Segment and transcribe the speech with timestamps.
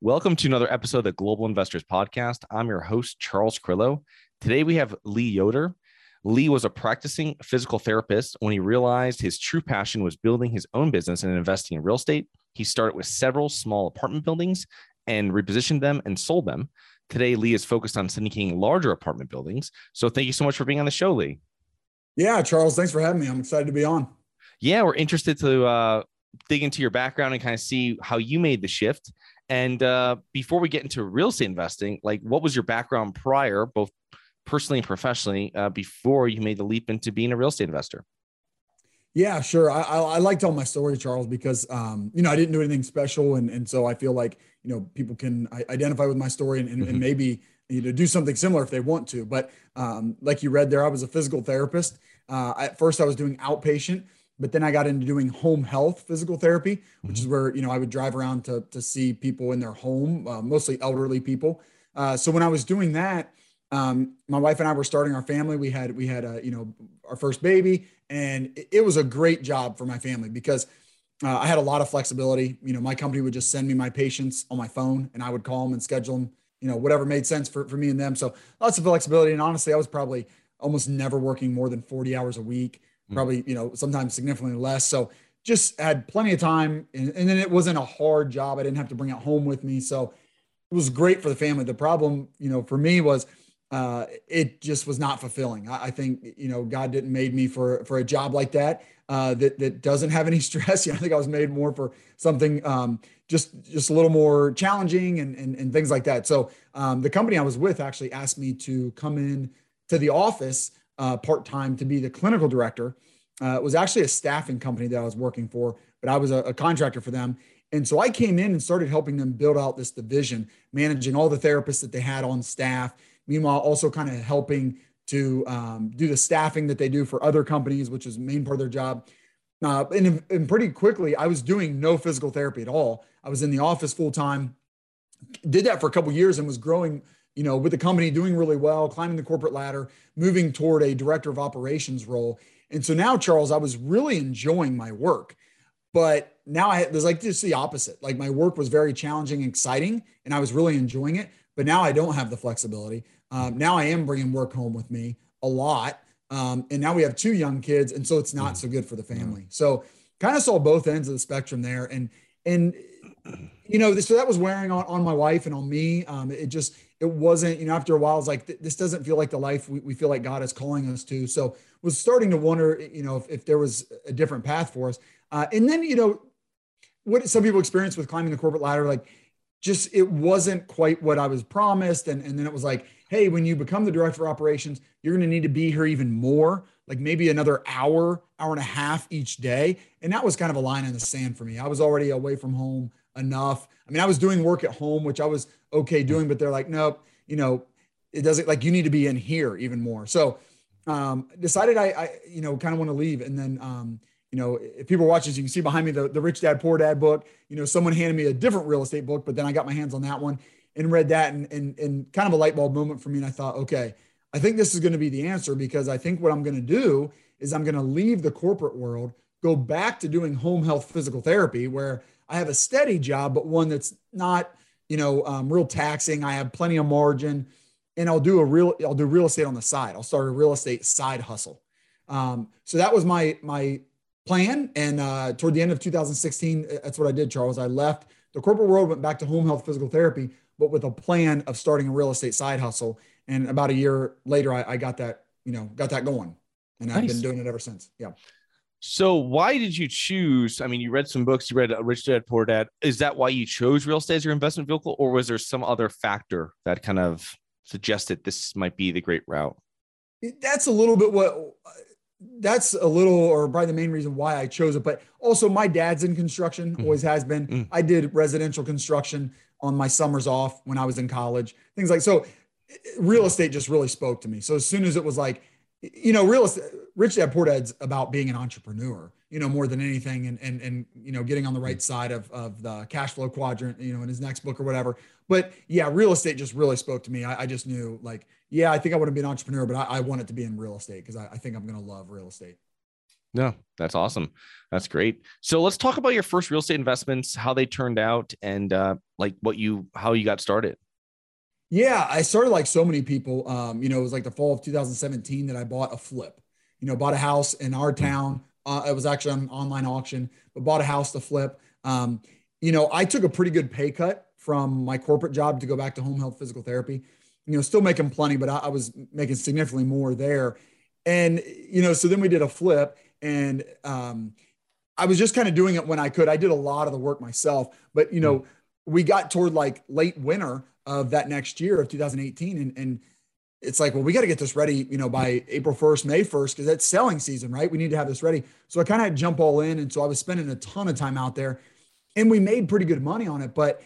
[0.00, 2.44] Welcome to another episode of the Global Investors Podcast.
[2.52, 4.04] I'm your host, Charles Carrillo.
[4.40, 5.74] Today we have Lee Yoder.
[6.22, 10.68] Lee was a practicing physical therapist when he realized his true passion was building his
[10.72, 12.28] own business and investing in real estate.
[12.54, 14.68] He started with several small apartment buildings
[15.08, 16.68] and repositioned them and sold them.
[17.10, 19.72] Today, Lee is focused on syndicating larger apartment buildings.
[19.94, 21.40] So thank you so much for being on the show, Lee.
[22.14, 23.26] Yeah, Charles, thanks for having me.
[23.26, 24.06] I'm excited to be on.
[24.60, 26.02] Yeah, we're interested to uh,
[26.48, 29.12] dig into your background and kind of see how you made the shift
[29.48, 33.64] and uh, before we get into real estate investing, like what was your background prior,
[33.66, 33.90] both
[34.44, 38.04] personally and professionally, uh, before you made the leap into being a real estate investor?
[39.14, 39.70] Yeah, sure.
[39.70, 42.60] I, I, I like telling my story, Charles, because um, you know I didn't do
[42.60, 46.28] anything special, and and so I feel like you know people can identify with my
[46.28, 46.90] story and, and, mm-hmm.
[46.90, 49.24] and maybe you know do something similar if they want to.
[49.24, 51.98] But um, like you read there, I was a physical therapist.
[52.28, 54.04] Uh, at first, I was doing outpatient
[54.40, 57.22] but then I got into doing home health physical therapy, which mm-hmm.
[57.22, 60.26] is where you know I would drive around to to see people in their home,
[60.26, 61.60] uh, mostly elderly people.
[61.94, 63.32] Uh, so when I was doing that,
[63.72, 65.56] um, my wife and I were starting our family.
[65.56, 66.72] We had we had a you know
[67.08, 70.66] our first baby, and it, it was a great job for my family because
[71.24, 72.58] uh, I had a lot of flexibility.
[72.62, 75.30] You know, my company would just send me my patients on my phone, and I
[75.30, 76.30] would call them and schedule them.
[76.60, 78.16] You know, whatever made sense for for me and them.
[78.16, 79.32] So lots of flexibility.
[79.32, 80.26] And honestly, I was probably
[80.60, 82.82] almost never working more than 40 hours a week.
[83.10, 83.14] Mm.
[83.14, 84.86] probably you know sometimes significantly less.
[84.86, 85.10] So
[85.44, 88.58] just had plenty of time, and, and then it wasn't a hard job.
[88.58, 90.12] I didn't have to bring it home with me, so
[90.70, 91.64] it was great for the family.
[91.64, 93.26] The problem, you know, for me was
[93.70, 95.68] uh, it just was not fulfilling.
[95.68, 98.82] I, I, think you know God didn't made me for for a job like that
[99.08, 100.86] uh, that that doesn't have any stress.
[100.86, 104.10] You know, I think I was made more for something um, just just a little
[104.10, 106.26] more challenging and and, and things like that.
[106.26, 109.50] So um, the company I was with actually asked me to come in
[109.88, 112.96] to the office uh, part time to be the clinical director.
[113.40, 116.30] Uh, it was actually a staffing company that I was working for, but I was
[116.30, 117.36] a, a, contractor for them.
[117.70, 121.28] And so I came in and started helping them build out this division, managing all
[121.28, 122.94] the therapists that they had on staff.
[123.26, 127.44] Meanwhile, also kind of helping to um, do the staffing that they do for other
[127.44, 129.06] companies, which is the main part of their job.
[129.62, 133.04] Uh, and, and pretty quickly, I was doing no physical therapy at all.
[133.22, 134.54] I was in the office full time,
[135.48, 137.02] did that for a couple years, and was growing
[137.38, 140.92] you know, with the company doing really well, climbing the corporate ladder, moving toward a
[140.92, 142.40] director of operations role.
[142.72, 145.36] And so now, Charles, I was really enjoying my work.
[145.94, 148.02] But now I there's like just the opposite.
[148.02, 151.30] Like my work was very challenging, and exciting, and I was really enjoying it.
[151.56, 153.04] But now I don't have the flexibility.
[153.30, 156.00] Um, now I am bringing work home with me a lot.
[156.30, 158.96] Um, and now we have two young kids, and so it's not so good for
[158.96, 159.46] the family.
[159.48, 159.84] So
[160.18, 161.84] kind of saw both ends of the spectrum there.
[161.84, 162.10] And
[162.44, 162.74] and
[163.64, 166.04] you know, so that was wearing on on my wife and on me.
[166.06, 169.16] Um, it just it wasn't, you know, after a while, it's like, this doesn't feel
[169.16, 171.26] like the life we, we feel like God is calling us to.
[171.26, 174.88] So was starting to wonder, you know, if, if there was a different path for
[174.88, 174.98] us.
[175.30, 176.22] Uh, and then, you know,
[177.04, 179.06] what some people experience with climbing the corporate ladder, like
[179.60, 182.08] just, it wasn't quite what I was promised.
[182.08, 185.14] And, and then it was like, Hey, when you become the director of operations, you're
[185.16, 188.64] going to need to be here even more, like maybe another hour, hour and a
[188.64, 189.78] half each day.
[190.02, 191.58] And that was kind of a line in the sand for me.
[191.58, 193.66] I was already away from home enough.
[193.88, 196.50] I mean, I was doing work at home, which I was okay doing, but they're
[196.50, 197.64] like, nope, you know,
[198.12, 200.06] it doesn't like you need to be in here even more.
[200.06, 200.38] So
[200.86, 203.20] um, decided I, I, you know, kind of want to leave.
[203.20, 204.00] And then, um,
[204.32, 206.60] you know, if people are watching, you can see behind me the, the Rich Dad
[206.60, 207.26] Poor Dad book.
[207.48, 209.72] You know, someone handed me a different real estate book, but then I got my
[209.72, 210.38] hands on that one
[210.76, 213.18] and read that and, and, and kind of a light bulb moment for me.
[213.18, 213.94] And I thought, okay,
[214.32, 216.56] I think this is going to be the answer because I think what I'm going
[216.56, 219.12] to do is I'm going to leave the corporate world,
[219.42, 223.46] go back to doing home health physical therapy where I have a steady job, but
[223.46, 224.50] one that's not,
[224.88, 226.24] you know, um, real taxing.
[226.24, 227.46] I have plenty of margin
[227.96, 229.94] and I'll do a real, I'll do real estate on the side.
[229.94, 231.60] I'll start a real estate side hustle.
[232.08, 233.80] Um, so that was my, my
[234.26, 234.70] plan.
[234.76, 237.58] And uh, toward the end of 2016, uh, that's what I did, Charles.
[237.58, 240.90] I left the corporate world, went back to home health physical therapy, but with a
[240.90, 242.98] plan of starting a real estate side hustle.
[243.26, 246.34] And about a year later, I, I got that, you know, got that going
[246.80, 246.98] and nice.
[246.98, 247.90] I've been doing it ever since.
[247.98, 248.12] Yeah.
[248.80, 250.60] So why did you choose?
[250.60, 252.68] I mean, you read some books, you read Rich Dad Poor Dad.
[252.80, 255.64] Is that why you chose real estate as your investment vehicle, or was there some
[255.64, 257.34] other factor that kind of
[257.64, 259.56] suggested this might be the great route?
[260.40, 261.54] That's a little bit what.
[262.40, 264.82] That's a little, or probably the main reason why I chose it.
[264.82, 266.82] But also, my dad's in construction, mm-hmm.
[266.82, 267.46] always has been.
[267.46, 267.72] Mm-hmm.
[267.72, 272.00] I did residential construction on my summers off when I was in college, things like
[272.00, 272.26] so.
[272.98, 274.40] Real estate just really spoke to me.
[274.40, 275.42] So as soon as it was like,
[275.82, 276.64] you know, real estate,
[276.96, 280.60] Rich Dad Poor Dad's about being an entrepreneur, you know, more than anything, and and
[280.60, 283.96] and you know, getting on the right side of of the cash flow quadrant, you
[283.96, 284.96] know, in his next book or whatever.
[285.28, 287.24] But yeah, real estate just really spoke to me.
[287.24, 289.76] I, I just knew, like, yeah, I think I want to be an entrepreneur, but
[289.76, 291.78] I, I want it to be in real estate because I, I think I'm going
[291.78, 292.56] to love real estate.
[293.34, 294.32] No, that's awesome.
[294.72, 295.22] That's great.
[295.42, 298.96] So let's talk about your first real estate investments, how they turned out, and uh,
[299.18, 300.76] like what you how you got started.
[301.70, 303.46] Yeah, I started like so many people.
[303.48, 306.40] Um, you know, it was like the fall of 2017 that I bought a flip.
[306.80, 308.04] You know, bought a house in our hmm.
[308.04, 308.44] town.
[308.64, 311.60] Uh, it was actually an online auction, but bought a house to flip.
[311.84, 312.20] Um,
[312.60, 315.76] you know, I took a pretty good pay cut from my corporate job to go
[315.76, 317.02] back to home health physical therapy.
[317.46, 320.56] You know, still making plenty, but I, I was making significantly more there.
[321.06, 324.34] And you know, so then we did a flip, and um,
[324.96, 326.28] I was just kind of doing it when I could.
[326.28, 328.46] I did a lot of the work myself, but you know, hmm.
[328.86, 333.00] we got toward like late winter of that next year of 2018 and, and
[333.60, 336.22] it's like well we got to get this ready you know by april 1st may
[336.22, 337.70] 1st because that's selling season right?
[337.70, 338.42] We need to have this ready.
[338.68, 340.96] So i kind of jump all in and so i was spending a ton of
[340.96, 341.60] time out there
[342.16, 343.82] and we made pretty good money on it but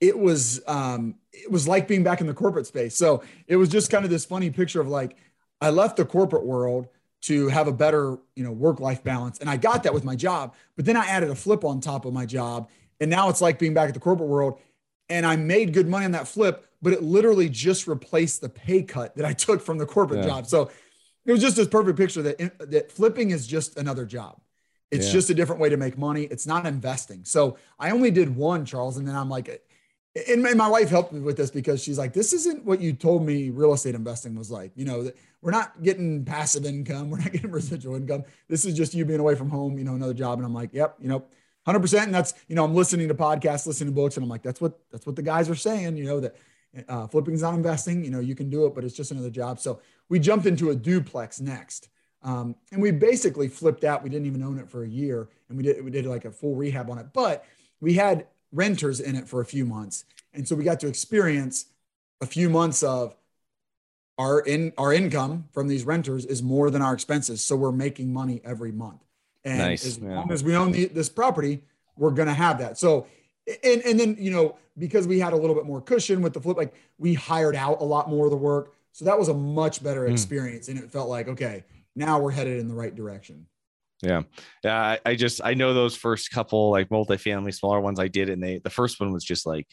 [0.00, 2.96] it was um it was like being back in the corporate space.
[2.96, 5.16] So it was just kind of this funny picture of like
[5.60, 6.88] i left the corporate world
[7.22, 10.14] to have a better you know work life balance and i got that with my
[10.14, 12.68] job but then i added a flip on top of my job
[13.00, 14.58] and now it's like being back at the corporate world
[15.08, 18.82] and I made good money on that flip, but it literally just replaced the pay
[18.82, 20.26] cut that I took from the corporate yeah.
[20.26, 20.46] job.
[20.46, 20.70] So
[21.24, 24.40] it was just this perfect picture that that flipping is just another job.
[24.90, 25.12] It's yeah.
[25.12, 26.24] just a different way to make money.
[26.24, 27.24] It's not investing.
[27.24, 29.62] So I only did one, Charles, and then I'm like,
[30.28, 33.26] and my wife helped me with this because she's like, this isn't what you told
[33.26, 34.72] me real estate investing was like.
[34.74, 35.10] You know,
[35.42, 38.24] we're not getting passive income, we're not getting residual income.
[38.48, 40.38] This is just you being away from home, you know, another job.
[40.38, 41.24] And I'm like, yep, you know,
[41.66, 42.04] 100%.
[42.04, 44.60] And that's, you know, I'm listening to podcasts, listening to books, and I'm like, that's
[44.60, 46.36] what, that's what the guys are saying, you know, that
[46.88, 49.30] uh, flipping is not investing, you know, you can do it, but it's just another
[49.30, 49.58] job.
[49.58, 51.88] So we jumped into a duplex next.
[52.22, 54.02] Um, and we basically flipped out.
[54.02, 56.30] We didn't even own it for a year and we did, we did like a
[56.30, 57.44] full rehab on it, but
[57.80, 60.04] we had renters in it for a few months.
[60.32, 61.66] And so we got to experience
[62.20, 63.16] a few months of
[64.18, 67.44] our in our income from these renters is more than our expenses.
[67.44, 69.05] So we're making money every month.
[69.46, 69.86] And nice.
[69.86, 71.62] as long as we own the, this property,
[71.96, 72.76] we're going to have that.
[72.76, 73.06] So,
[73.62, 76.40] and, and then, you know, because we had a little bit more cushion with the
[76.40, 78.74] flip, like we hired out a lot more of the work.
[78.90, 80.12] So that was a much better hmm.
[80.12, 80.66] experience.
[80.66, 80.70] Mm.
[80.70, 81.64] And it felt like, okay,
[81.94, 83.46] now we're headed in the right direction.
[84.02, 84.22] Yeah.
[84.64, 84.78] Yeah.
[84.78, 88.28] I, I just, I know those first couple like multifamily, smaller ones I did.
[88.28, 89.68] And they, the first one was just like,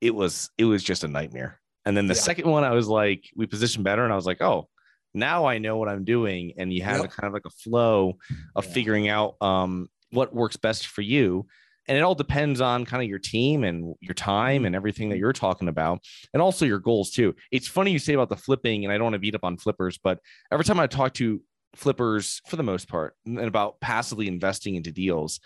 [0.00, 1.60] it was, it was just a nightmare.
[1.84, 2.20] And then the yeah.
[2.20, 4.02] second one, I was like, we positioned better.
[4.02, 4.68] And I was like, oh,
[5.16, 6.52] now I know what I'm doing.
[6.56, 7.06] And you have yep.
[7.06, 8.18] a kind of like a flow
[8.54, 8.72] of yeah.
[8.72, 11.46] figuring out um, what works best for you.
[11.88, 15.16] And it all depends on kind of your team and your time and everything that
[15.16, 15.20] mm-hmm.
[15.20, 16.00] you're talking about,
[16.32, 17.34] and also your goals too.
[17.52, 19.56] It's funny you say about the flipping, and I don't want to beat up on
[19.56, 20.18] flippers, but
[20.50, 21.40] every time I talk to
[21.76, 25.38] flippers, for the most part, and about passively investing into deals,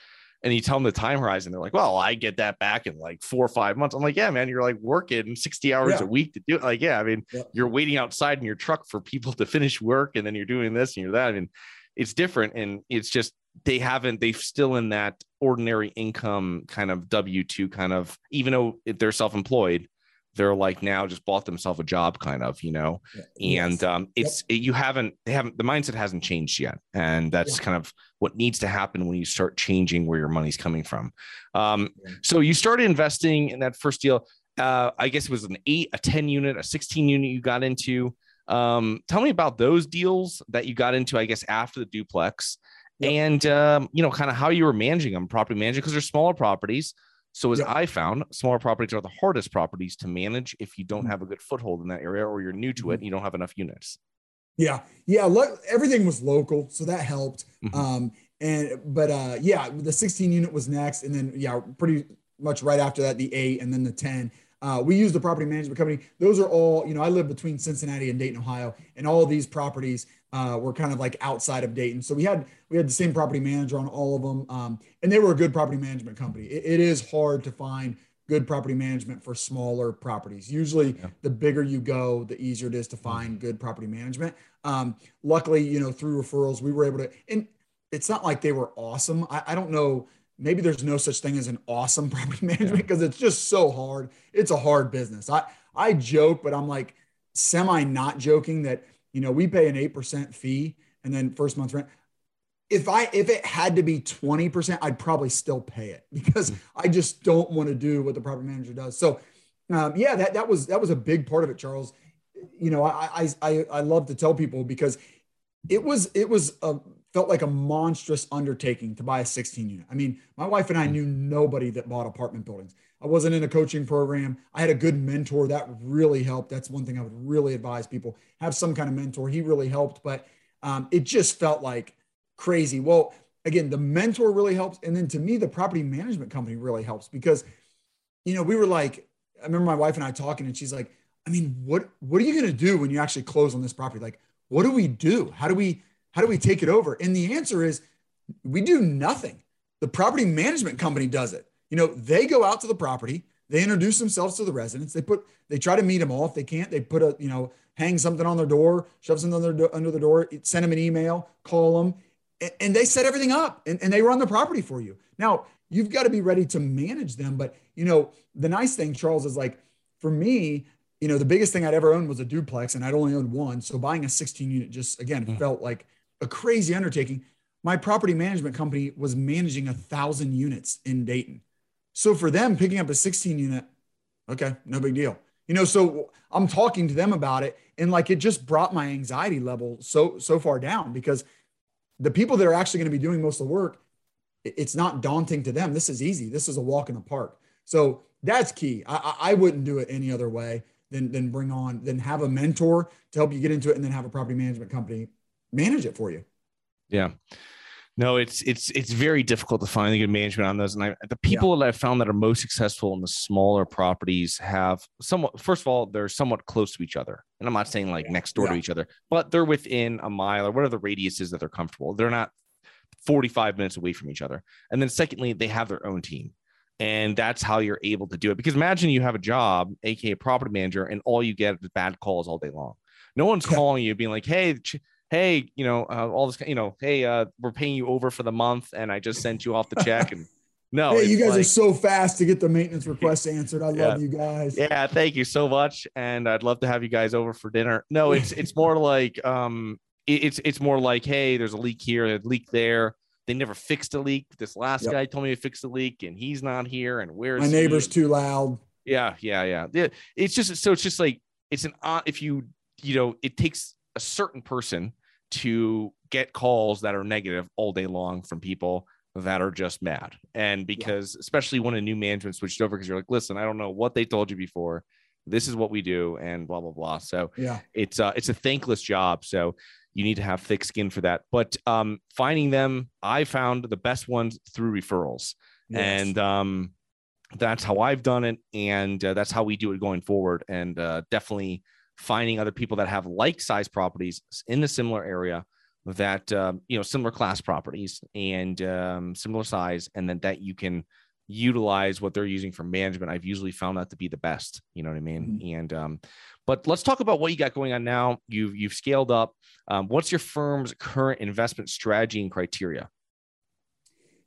[0.43, 2.99] and you tell them the time horizon, they're like, well, I get that back in
[2.99, 3.95] like four or five months.
[3.95, 6.03] I'm like, yeah, man, you're like working 60 hours yeah.
[6.03, 6.63] a week to do it.
[6.63, 7.43] Like, yeah, I mean, yeah.
[7.53, 10.73] you're waiting outside in your truck for people to finish work and then you're doing
[10.73, 11.29] this and you're that.
[11.29, 11.51] I mean,
[11.95, 12.55] it's different.
[12.57, 17.69] And it's just, they haven't, they've still in that ordinary income kind of W 2
[17.69, 19.89] kind of, even though they're self employed,
[20.35, 23.01] they're like now just bought themselves a job kind of you know
[23.39, 23.65] yeah.
[23.65, 24.57] and um, it's yep.
[24.57, 27.65] it, you haven't they haven't the mindset hasn't changed yet and that's yeah.
[27.65, 31.13] kind of what needs to happen when you start changing where your money's coming from
[31.55, 32.13] um, yeah.
[32.23, 34.27] so you started investing in that first deal
[34.59, 37.63] uh, i guess it was an 8 a 10 unit a 16 unit you got
[37.63, 38.15] into
[38.49, 42.59] um, tell me about those deals that you got into i guess after the duplex
[43.01, 43.13] yep.
[43.13, 46.01] and um, you know kind of how you were managing them property managing because they're
[46.01, 46.95] smaller properties
[47.33, 47.61] so, as.
[47.61, 51.11] I found, smaller properties are the hardest properties to manage if you don't mm.
[51.11, 52.91] have a good foothold in that area or you're new to mm-hmm.
[52.91, 53.99] it and you don't have enough units.
[54.57, 54.81] Yeah.
[55.07, 55.29] Yeah.
[55.69, 56.69] everything was local.
[56.71, 57.45] So that helped.
[57.65, 57.79] Mm-hmm.
[57.79, 62.07] Um, And but uh, yeah, the 16 unit was next, and then yeah, pretty
[62.39, 64.33] much right after that, the eight, and then the 10.
[64.63, 66.01] Uh, we use the property management company.
[66.19, 69.47] Those are all, you know, I live between Cincinnati and Dayton, Ohio, and all these
[69.47, 72.03] properties uh, were kind of like outside of Dayton.
[72.03, 75.11] So we had we had the same property manager on all of them, um, and
[75.11, 76.47] they were a good property management company.
[76.47, 77.97] It, it is hard to find
[78.29, 80.51] good property management for smaller properties.
[80.51, 81.09] Usually, yeah.
[81.23, 84.37] the bigger you go, the easier it is to find good property management.
[84.63, 84.95] Um,
[85.25, 87.49] luckily, you know, through referrals, we were able to, and
[87.91, 89.27] it's not like they were awesome.
[89.31, 90.09] I, I don't know.
[90.39, 93.09] Maybe there's no such thing as an awesome property management because yeah.
[93.09, 94.11] it's just so hard.
[94.33, 95.29] It's a hard business.
[95.29, 95.43] I
[95.75, 96.95] I joke, but I'm like
[97.35, 101.57] semi not joking that you know we pay an eight percent fee and then first
[101.57, 101.89] month's rent
[102.71, 106.87] if I if it had to be 20%, I'd probably still pay it because I
[106.87, 108.97] just don't want to do what the property manager does.
[108.97, 109.21] So
[109.71, 111.93] um, yeah, that that was that was a big part of it, Charles.
[112.59, 114.99] You know, I I I love to tell people because
[115.69, 116.79] it was it was a
[117.13, 119.87] felt like a monstrous undertaking to buy a 16 unit.
[119.91, 122.75] I mean, my wife and I knew nobody that bought apartment buildings.
[123.03, 124.37] I wasn't in a coaching program.
[124.53, 126.51] I had a good mentor that really helped.
[126.51, 129.29] That's one thing I would really advise people have some kind of mentor.
[129.29, 130.27] He really helped, but
[130.63, 131.95] um, it just felt like
[132.37, 132.81] crazy.
[132.81, 133.15] Well,
[133.45, 134.79] again, the mentor really helps.
[134.83, 137.45] And then to me, the property management company really helps because,
[138.25, 139.09] you know, we were like,
[139.41, 140.91] I remember my wife and I talking, and she's like,
[141.27, 144.03] I mean, what what are you gonna do when you actually close on this property?
[144.03, 145.31] Like, what do we do?
[145.35, 146.95] How do we how do we take it over?
[147.01, 147.83] And the answer is
[148.45, 149.43] we do nothing.
[149.81, 151.50] The property management company does it.
[151.71, 155.03] You know, they go out to the property, they introduce themselves to the residents, they
[155.03, 156.27] put they try to meet them all.
[156.27, 159.45] If they can't, they put a, you know, hang something on their door, shove something
[159.45, 161.95] under, under the door, send them an email, call them,
[162.61, 164.97] and they set everything up and, and they run the property for you.
[165.19, 167.37] Now, you've got to be ready to manage them.
[167.37, 169.59] But, you know, the nice thing, Charles, is like
[169.99, 170.67] for me,
[171.01, 173.33] you know, the biggest thing I'd ever owned was a duplex and I'd only owned
[173.33, 173.61] one.
[173.61, 175.39] So buying a 16 unit just, again, mm.
[175.39, 175.87] felt like
[176.21, 177.25] a crazy undertaking.
[177.63, 181.43] My property management company was managing a thousand units in Dayton.
[181.93, 183.65] So for them, picking up a 16 unit,
[184.29, 185.19] okay, no big deal.
[185.49, 188.87] You know, so I'm talking to them about it and like it just brought my
[188.87, 191.25] anxiety level so, so far down because–
[192.01, 193.81] the people that are actually going to be doing most of the work,
[194.45, 195.75] it's not daunting to them.
[195.75, 196.31] This is easy.
[196.31, 197.39] This is a walk in the park.
[197.67, 198.83] So that's key.
[198.87, 202.29] I, I wouldn't do it any other way than than bring on than have a
[202.29, 205.09] mentor to help you get into it, and then have a property management company
[205.53, 206.25] manage it for you.
[206.89, 207.11] Yeah.
[207.97, 210.75] No, it's it's it's very difficult to find the good management on those.
[210.75, 211.61] And I, the people yeah.
[211.61, 215.41] that I've found that are most successful in the smaller properties have somewhat.
[215.41, 218.13] First of all, they're somewhat close to each other, and I'm not saying like yeah.
[218.13, 218.53] next door yeah.
[218.53, 221.49] to each other, but they're within a mile or whatever the radius is that they're
[221.49, 221.93] comfortable.
[221.95, 222.31] They're not
[223.07, 224.43] 45 minutes away from each other.
[224.71, 226.33] And then secondly, they have their own team.
[226.79, 228.37] And that's how you're able to do it.
[228.37, 232.01] Because imagine you have a job, aka property manager, and all you get is bad
[232.01, 232.75] calls all day long.
[233.17, 234.55] No one's calling you being like, "Hey,
[235.11, 238.23] hey, you know, uh, all this, you know, hey, uh, we're paying you over for
[238.23, 240.27] the month, and I just sent you off the check, and
[240.73, 243.63] no, hey, you guys like, are so fast to get the maintenance requests answered.
[243.63, 244.57] I yeah, love you guys.
[244.57, 247.85] Yeah, thank you so much, and I'd love to have you guys over for dinner.
[247.91, 251.83] No, it's it's more like um, it, it's it's more like, hey, there's a leak
[251.83, 252.95] here, a leak there.
[253.27, 254.27] They never fixed a leak.
[254.39, 254.93] This last yep.
[254.93, 257.01] guy told me to fix the leak, and he's not here.
[257.01, 257.93] And where's my neighbor's he?
[257.93, 258.59] too loud?
[258.85, 259.67] Yeah, yeah, yeah.
[259.73, 259.89] yeah.
[260.17, 261.75] It's just so it's just like it's an
[262.07, 262.47] if you
[262.83, 264.93] you know it takes a certain person
[265.31, 270.15] to get calls that are negative all day long from people that are just mad.
[270.35, 271.21] And because, yeah.
[271.21, 273.95] especially when a new management switched over, because you're like, listen, I don't know what
[273.95, 274.85] they told you before.
[275.27, 276.99] This is what we do, and blah blah blah.
[276.99, 279.25] So yeah, it's uh, it's a thankless job.
[279.25, 279.55] So
[279.93, 281.23] you need to have thick skin for that.
[281.31, 285.35] But um, finding them, I found the best ones through referrals,
[285.69, 286.03] yes.
[286.03, 286.71] and um,
[287.37, 290.43] that's how I've done it, and uh, that's how we do it going forward.
[290.49, 291.63] And uh, definitely
[292.01, 295.45] finding other people that have like size properties in the similar area
[295.85, 300.55] that um, you know similar class properties and um, similar size and then that you
[300.55, 300.85] can
[301.29, 303.13] utilize what they're using for management.
[303.13, 305.41] I've usually found that to be the best you know what i mean?
[305.41, 305.57] Mm-hmm.
[305.57, 306.01] and um,
[306.47, 308.19] but let's talk about what you got going on now.
[308.29, 309.35] You've you've scaled up.
[309.69, 312.89] Um, what's your firm's current investment strategy and criteria?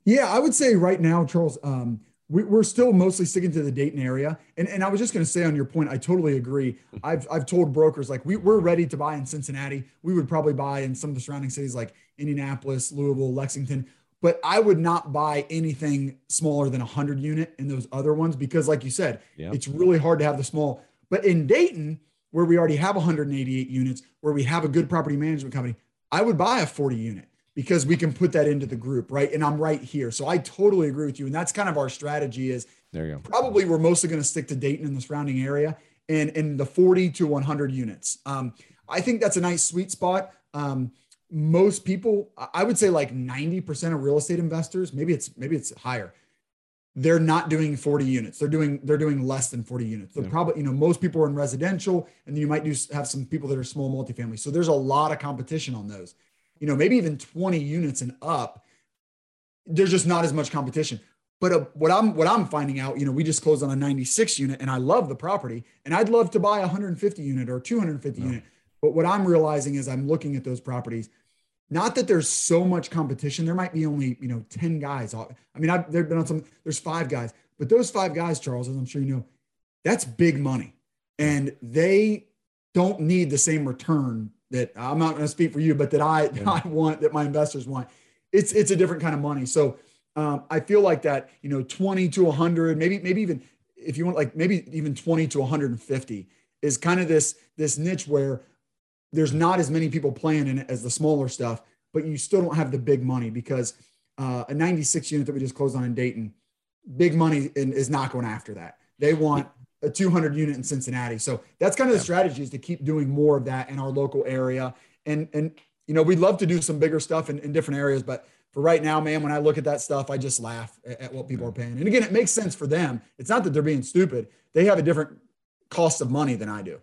[0.04, 3.70] Yeah i would say right now charles um, we, are still mostly sticking to the
[3.70, 4.38] Dayton area.
[4.56, 6.78] And, and I was just going to say on your point, I totally agree.
[7.02, 9.84] I've, I've told brokers like we, we're ready to buy in Cincinnati.
[10.02, 13.86] We would probably buy in some of the surrounding cities like Indianapolis, Louisville, Lexington.
[14.22, 18.66] But I would not buy anything smaller than 100 unit in those other ones because,
[18.66, 19.50] like you said, yeah.
[19.52, 20.82] it's really hard to have the small.
[21.10, 22.00] But in Dayton,
[22.30, 25.76] where we already have 188 units, where we have a good property management company,
[26.10, 29.32] I would buy a 40 unit because we can put that into the group, right?
[29.32, 30.10] And I'm right here.
[30.10, 31.26] So I totally agree with you.
[31.26, 33.20] And that's kind of our strategy is there you go.
[33.20, 35.76] Probably we're mostly going to stick to Dayton and the surrounding area
[36.08, 38.18] and in the 40 to 100 units.
[38.26, 38.54] Um,
[38.88, 40.32] I think that's a nice sweet spot.
[40.52, 40.92] Um,
[41.30, 45.76] most people, I would say like 90% of real estate investors, maybe it's maybe it's
[45.78, 46.12] higher.
[46.94, 48.38] They're not doing 40 units.
[48.38, 50.14] They're doing they're doing less than 40 units.
[50.14, 50.30] They're yeah.
[50.30, 53.24] probably, you know, most people are in residential and then you might do have some
[53.26, 54.38] people that are small multifamily.
[54.38, 56.14] So there's a lot of competition on those.
[56.64, 58.64] You know, maybe even 20 units and up.
[59.66, 60.98] There's just not as much competition.
[61.38, 63.76] But uh, what I'm what I'm finding out, you know, we just closed on a
[63.76, 67.50] 96 unit, and I love the property, and I'd love to buy a 150 unit
[67.50, 68.44] or 250 unit.
[68.80, 71.10] But what I'm realizing is I'm looking at those properties.
[71.68, 73.44] Not that there's so much competition.
[73.44, 75.12] There might be only you know 10 guys.
[75.12, 75.26] I
[75.58, 76.44] mean, I've there've been on some.
[76.62, 79.24] There's five guys, but those five guys, Charles, as I'm sure you know,
[79.84, 80.72] that's big money,
[81.18, 82.24] and they
[82.72, 86.00] don't need the same return that I'm not going to speak for you, but that
[86.00, 86.50] I yeah.
[86.50, 87.88] I want that my investors want.
[88.32, 89.46] It's it's a different kind of money.
[89.46, 89.78] So
[90.16, 93.42] um, I feel like that, you know, 20 to 100, maybe, maybe even
[93.76, 96.28] if you want, like maybe even 20 to 150
[96.62, 98.42] is kind of this, this niche where
[99.12, 102.42] there's not as many people playing in it as the smaller stuff, but you still
[102.42, 103.74] don't have the big money because
[104.18, 106.32] uh, a 96 unit that we just closed on in Dayton,
[106.96, 108.78] big money in, is not going after that.
[108.98, 109.48] They want
[109.84, 111.18] a 200 unit in Cincinnati.
[111.18, 113.88] So that's kind of the strategy is to keep doing more of that in our
[113.88, 114.74] local area.
[115.06, 115.52] And, and,
[115.86, 118.62] you know, we'd love to do some bigger stuff in, in different areas, but for
[118.62, 121.28] right now, man, when I look at that stuff, I just laugh at, at what
[121.28, 121.72] people are paying.
[121.72, 123.02] And again, it makes sense for them.
[123.18, 124.28] It's not that they're being stupid.
[124.54, 125.18] They have a different
[125.70, 126.80] cost of money than I do.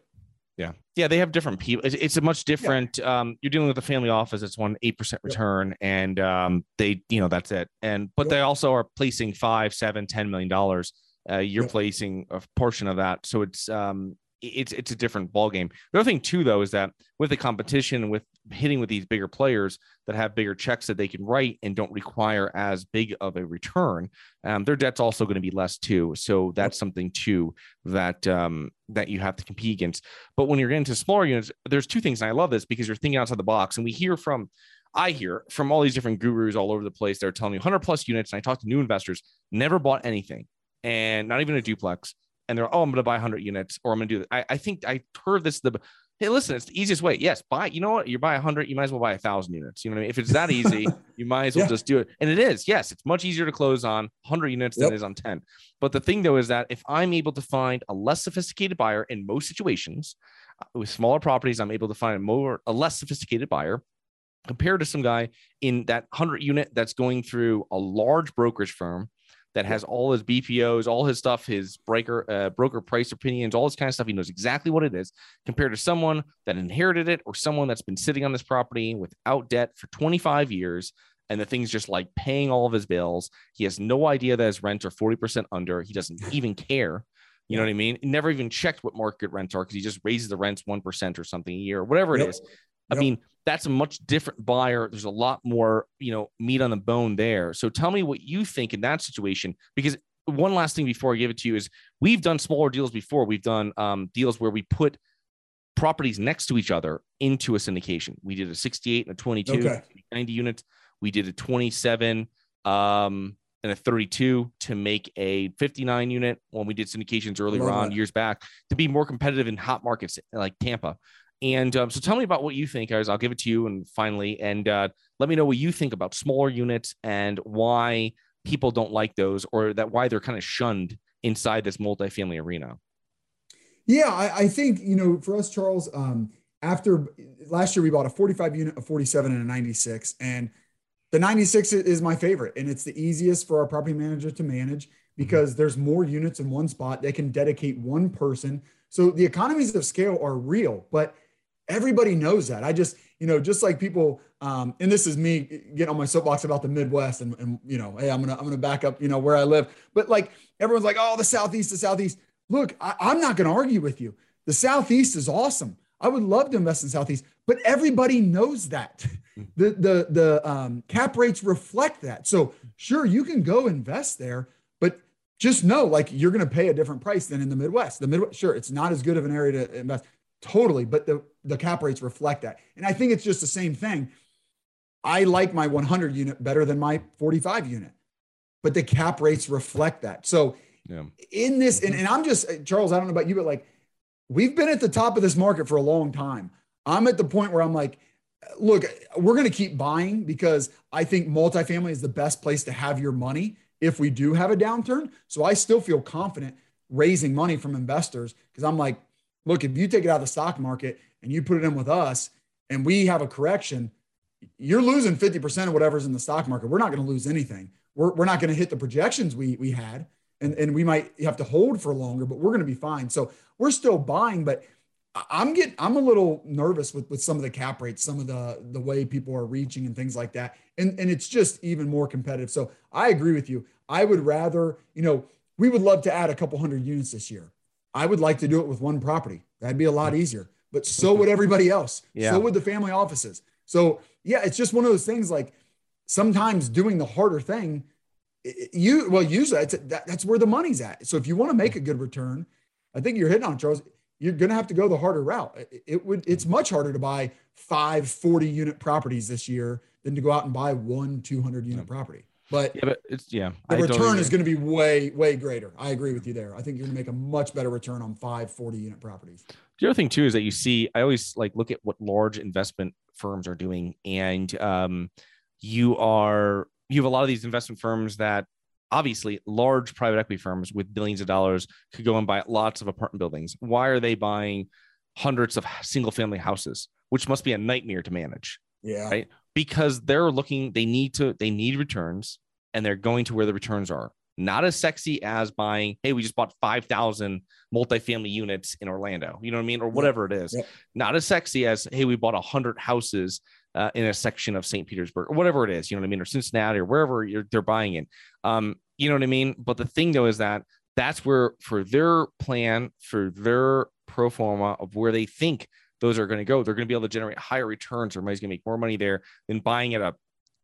[0.58, 0.74] Yeah.
[0.98, 1.08] Yeah.
[1.08, 1.86] They have different people.
[1.86, 3.22] It's, it's a much different, yeah.
[3.22, 4.42] um, you're dealing with a family office.
[4.42, 5.78] It's one 8% return yep.
[5.80, 7.70] and, um, they, you know, that's it.
[7.82, 8.32] And, but yep.
[8.32, 10.92] they also are placing five, seven, ten million dollars.
[11.30, 11.72] Uh, you're yep.
[11.72, 13.26] placing a portion of that.
[13.26, 15.70] So it's, um, it's it's a different ball game.
[15.94, 19.28] The other thing too, though, is that with the competition, with hitting with these bigger
[19.28, 23.38] players that have bigger checks that they can write and don't require as big of
[23.38, 24.10] a return,
[24.44, 26.14] um, their debt's also going to be less too.
[26.16, 27.54] So that's something too
[27.86, 30.06] that um, that you have to compete against.
[30.36, 32.88] But when you're getting to smaller units, there's two things, and I love this because
[32.88, 34.50] you're thinking outside the box, and we hear from.
[34.94, 37.18] I hear from all these different gurus all over the place.
[37.18, 38.34] They're telling me 100 plus units.
[38.34, 40.48] And I talk to new investors, never bought anything
[40.84, 42.16] and not even a duplex.
[42.50, 44.28] And they're oh i'm going to buy 100 units or i'm going to do that
[44.30, 45.72] I, I think i heard this the
[46.20, 47.16] hey listen it's the easiest way.
[47.16, 48.08] Yes buy you know what?
[48.08, 49.86] You buy 100 you might as well buy a thousand units.
[49.86, 50.10] You know what i mean?
[50.10, 50.86] If it's that easy
[51.18, 51.70] you might as well yeah.
[51.70, 52.10] just do it.
[52.20, 52.68] And it is.
[52.68, 54.88] Yes it's much easier to close on 100 units yep.
[54.88, 55.42] than it is on 10
[55.80, 59.04] but the thing though is that if i'm able to find a less sophisticated buyer
[59.04, 60.16] in most situations
[60.62, 63.82] uh, with smaller properties i'm able to find a more a less sophisticated buyer
[64.48, 65.30] compared to some guy
[65.62, 69.10] in that 100 unit that's going through a large brokerage firm
[69.54, 73.66] that has all his BPOs, all his stuff, his breaker, uh, broker price opinions, all
[73.66, 74.08] this kind of stuff.
[74.08, 75.12] He knows exactly what it is
[75.46, 79.50] compared to someone that inherited it or someone that's been sitting on this property without
[79.50, 80.94] debt for 25 years.
[81.30, 83.30] And the thing's just like paying all of his bills.
[83.54, 85.82] He has no idea that his rents are 40% under.
[85.82, 87.04] He doesn't even care.
[87.48, 87.98] You know what I mean?
[88.02, 91.24] Never even checked what market rents are because he just raises the rents 1% or
[91.26, 92.30] something a year, whatever it yep.
[92.30, 92.42] is.
[92.90, 94.90] I mean, that's a much different buyer.
[94.90, 97.54] There's a lot more, you know, meat on the bone there.
[97.54, 101.18] So tell me what you think in that situation, because one last thing before I
[101.18, 103.26] give it to you is we've done smaller deals before.
[103.26, 104.98] We've done um, deals where we put
[105.76, 108.16] properties next to each other into a syndication.
[108.22, 109.82] We did a 68 and a 22, okay.
[110.12, 110.64] 90 units.
[111.02, 112.28] We did a 27
[112.66, 117.90] um, and a 32 to make a 59 unit when we did syndications earlier on
[117.90, 117.96] that.
[117.96, 120.98] years back to be more competitive in hot markets like Tampa.
[121.42, 123.10] And um, so tell me about what you think, guys.
[123.10, 125.94] I'll give it to you and finally, and uh, let me know what you think
[125.94, 130.44] about smaller units and why people don't like those or that why they're kind of
[130.44, 132.78] shunned inside this multifamily arena.
[133.86, 137.08] Yeah, I, I think, you know, for us, Charles, um, after
[137.48, 140.16] last year, we bought a 45 unit, a 47, and a 96.
[140.20, 140.50] And
[141.12, 142.54] the 96 is my favorite.
[142.56, 145.58] And it's the easiest for our property manager to manage because mm-hmm.
[145.58, 147.02] there's more units in one spot.
[147.02, 148.62] They can dedicate one person.
[148.90, 151.16] So the economies of scale are real, but
[151.68, 152.64] everybody knows that.
[152.64, 155.42] I just, you know, just like people, um, and this is me
[155.76, 158.44] getting on my soapbox about the Midwest and, and, you know, hey, I'm gonna, I'm
[158.44, 159.68] gonna back up, you know, where I live.
[159.94, 162.18] But like everyone's like, oh, the Southeast, the Southeast.
[162.50, 164.16] Look, I, I'm not gonna argue with you.
[164.46, 165.78] The Southeast is awesome.
[166.00, 169.06] I would love to invest in Southeast, but everybody knows that.
[169.56, 172.28] The the the um, cap rates reflect that.
[172.28, 175.00] So sure, you can go invest there, but
[175.40, 178.00] just know like you're going to pay a different price than in the Midwest.
[178.00, 180.06] The Midwest, sure, it's not as good of an area to invest.
[180.42, 180.86] Totally.
[180.86, 182.60] But the, the cap rates reflect that.
[182.76, 184.12] And I think it's just the same thing.
[185.04, 187.92] I like my 100 unit better than my 45 unit,
[188.62, 190.28] but the cap rates reflect that.
[190.28, 190.56] So
[190.88, 191.04] yeah.
[191.32, 192.00] in this, and, mm-hmm.
[192.00, 193.66] and I'm just, Charles, I don't know about you, but like
[194.30, 196.52] we've been at the top of this market for a long time.
[196.86, 197.98] I'm at the point where I'm like,
[198.60, 202.72] look, we're going to keep buying because I think multifamily is the best place to
[202.72, 205.12] have your money if we do have a downturn.
[205.28, 206.56] So I still feel confident
[206.90, 209.00] raising money from investors because I'm like,
[209.46, 211.76] look, if you take it out of the stock market and you put it in
[211.76, 212.30] with us
[212.70, 213.92] and we have a correction,
[214.58, 216.68] you're losing 50% of whatever's in the stock market.
[216.68, 217.72] We're not going to lose anything.
[217.96, 220.08] We're, we're not going to hit the projections we, we had.
[220.40, 223.10] And, and we might have to hold for longer, but we're going to be fine.
[223.12, 224.64] So we're still buying, but
[225.30, 228.28] I'm getting I'm a little nervous with with some of the cap rates, some of
[228.28, 230.56] the the way people are reaching and things like that.
[230.78, 232.50] And and it's just even more competitive.
[232.50, 233.66] So I agree with you.
[233.90, 235.26] I would rather, you know,
[235.58, 237.52] we would love to add a couple hundred units this year.
[237.94, 239.44] I would like to do it with one property.
[239.60, 240.50] That'd be a lot easier.
[240.72, 242.02] But so would everybody else.
[242.14, 242.32] Yeah.
[242.32, 243.42] So would the family offices.
[243.66, 245.54] So yeah, it's just one of those things like
[246.06, 247.84] sometimes doing the harder thing
[248.74, 251.76] you well usually that, that's where the money's at so if you want to make
[251.76, 252.44] a good return
[252.96, 253.84] i think you're hitting on charles
[254.22, 255.58] you're going to have to go the harder route.
[255.58, 260.14] It, it, would it's much harder to buy five 40 unit properties this year than
[260.14, 262.26] to go out and buy one 200 unit property.
[262.52, 265.38] But yeah, but it's yeah, the I return totally is going to be way way
[265.38, 265.72] greater.
[265.78, 266.54] I agree with you there.
[266.56, 269.46] I think you're going to make a much better return on five 40 unit properties.
[269.80, 272.38] The other thing too is that you see, I always like look at what large
[272.38, 275.10] investment firms are doing, and um,
[275.62, 278.46] you are you have a lot of these investment firms that
[278.92, 282.88] obviously large private equity firms with billions of dollars could go and buy lots of
[282.88, 283.56] apartment buildings.
[283.60, 284.68] Why are they buying
[285.18, 288.60] hundreds of single family houses, which must be a nightmare to manage?
[288.84, 289.10] Yeah.
[289.10, 289.28] Right.
[289.54, 292.40] Because they're looking, they need to, they need returns
[292.74, 294.12] and they're going to where the returns are.
[294.38, 297.42] Not as sexy as buying, hey, we just bought 5,000
[297.74, 299.82] multifamily units in Orlando, you know what I mean?
[299.82, 300.56] Or whatever it is.
[300.96, 303.42] Not as sexy as, hey, we bought 100 houses
[303.76, 304.88] uh, in a section of St.
[304.88, 307.62] Petersburg or whatever it is, you know what I mean, or Cincinnati or wherever they're
[307.62, 308.08] buying in.
[308.44, 309.56] Um, you know what I mean?
[309.58, 310.64] But the thing though is that
[310.96, 315.68] that's where for their plan, for their pro forma of where they think
[316.02, 318.16] those are going to go, they're going to be able to generate higher returns.
[318.16, 320.16] Everybody's going to make more money there than buying at a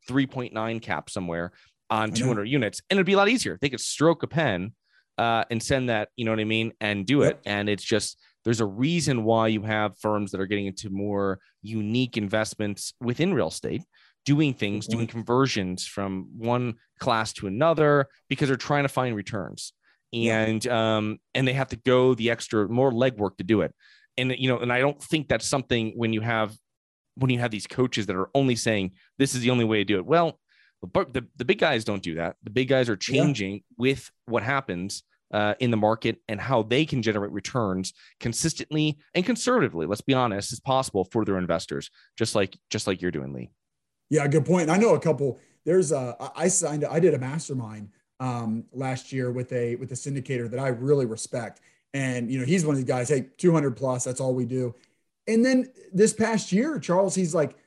[0.10, 1.52] 3.9 cap somewhere
[1.89, 2.82] on 200 units.
[2.89, 3.58] And it'd be a lot easier.
[3.62, 4.73] They could stroke a pen
[5.17, 7.26] uh, and send that, you know what I mean, and do it.
[7.26, 7.41] Yep.
[7.45, 11.39] And it's just there's a reason why you have firms that are getting into more
[11.62, 13.84] unique investments within real estate
[14.28, 14.97] doing things mm-hmm.
[14.97, 19.73] doing conversions from one class to another because they're trying to find returns
[20.13, 20.97] and yeah.
[20.97, 23.73] um and they have to go the extra more legwork to do it
[24.17, 26.54] and you know and i don't think that's something when you have
[27.15, 29.86] when you have these coaches that are only saying this is the only way to
[29.86, 30.39] do it well
[30.81, 32.35] the, the big guys don't do that.
[32.43, 33.61] The big guys are changing yeah.
[33.77, 39.25] with what happens uh, in the market and how they can generate returns consistently and
[39.25, 43.33] conservatively let's be honest as possible for their investors just like just like you're doing
[43.33, 43.49] lee.
[44.09, 44.69] Yeah good point.
[44.69, 49.31] I know a couple there's a i signed i did a mastermind um, last year
[49.31, 51.61] with a with a syndicator that i really respect.
[51.93, 54.75] And you know he's one of these guys hey 200 plus that's all we do.
[55.27, 57.57] And then this past year charles he's like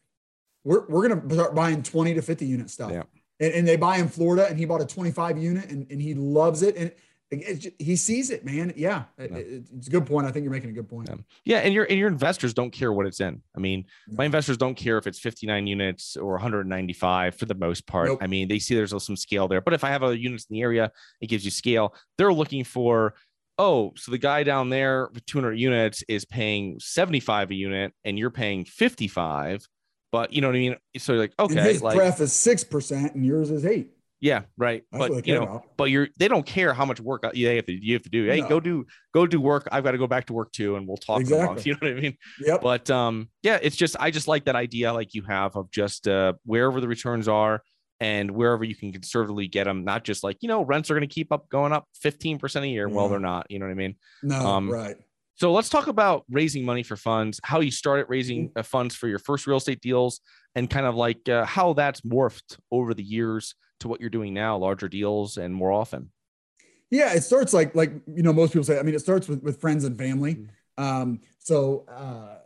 [0.65, 3.03] we're, we're gonna start buying 20 to 50 unit stuff yeah.
[3.39, 6.15] and, and they buy in florida and he bought a 25 unit and, and he
[6.15, 6.93] loves it and
[7.31, 8.73] he sees it, man.
[8.75, 10.27] Yeah, it's a good point.
[10.27, 11.09] I think you're making a good point.
[11.09, 11.17] Yeah.
[11.45, 13.41] yeah, and your and your investors don't care what it's in.
[13.57, 17.87] I mean, my investors don't care if it's 59 units or 195 for the most
[17.87, 18.09] part.
[18.09, 18.19] Nope.
[18.21, 19.61] I mean, they see there's some scale there.
[19.61, 21.95] But if I have other units in the area, it gives you scale.
[22.19, 23.15] They're looking for
[23.59, 28.19] oh, so the guy down there with 200 units is paying 75 a unit, and
[28.19, 29.69] you're paying 55.
[30.13, 30.77] But you know what I mean.
[30.99, 33.93] So you're like, okay, and his like, pref is six percent, and yours is eight.
[34.21, 34.85] Yeah, right.
[34.93, 35.65] That's but you know, about.
[35.79, 38.27] but you're they don't care how much work you have to you have to do.
[38.27, 38.49] Hey, no.
[38.49, 39.67] go do go do work.
[39.73, 41.21] I've got to go back to work too, and we'll talk.
[41.31, 41.63] Exactly.
[41.65, 42.17] You know what I mean?
[42.41, 42.61] Yep.
[42.61, 46.07] But um, yeah, it's just I just like that idea like you have of just
[46.07, 47.63] uh wherever the returns are
[47.99, 51.09] and wherever you can conservatively get them, not just like you know rents are going
[51.09, 52.89] to keep up going up 15% a year.
[52.89, 52.95] Yeah.
[52.95, 53.47] Well, they're not.
[53.49, 53.97] You know what I mean?
[54.23, 54.97] No, um, right.
[55.41, 59.09] So let's talk about raising money for funds, how you started raising uh, funds for
[59.09, 60.21] your first real estate deals,
[60.55, 64.35] and kind of like uh, how that's morphed over the years to what you're doing
[64.35, 66.11] now, larger deals and more often?
[66.91, 68.79] Yeah, it starts like like you know most people say.
[68.79, 70.35] I mean, it starts with with friends and family.
[70.35, 70.85] Mm-hmm.
[70.85, 72.37] Um, so uh,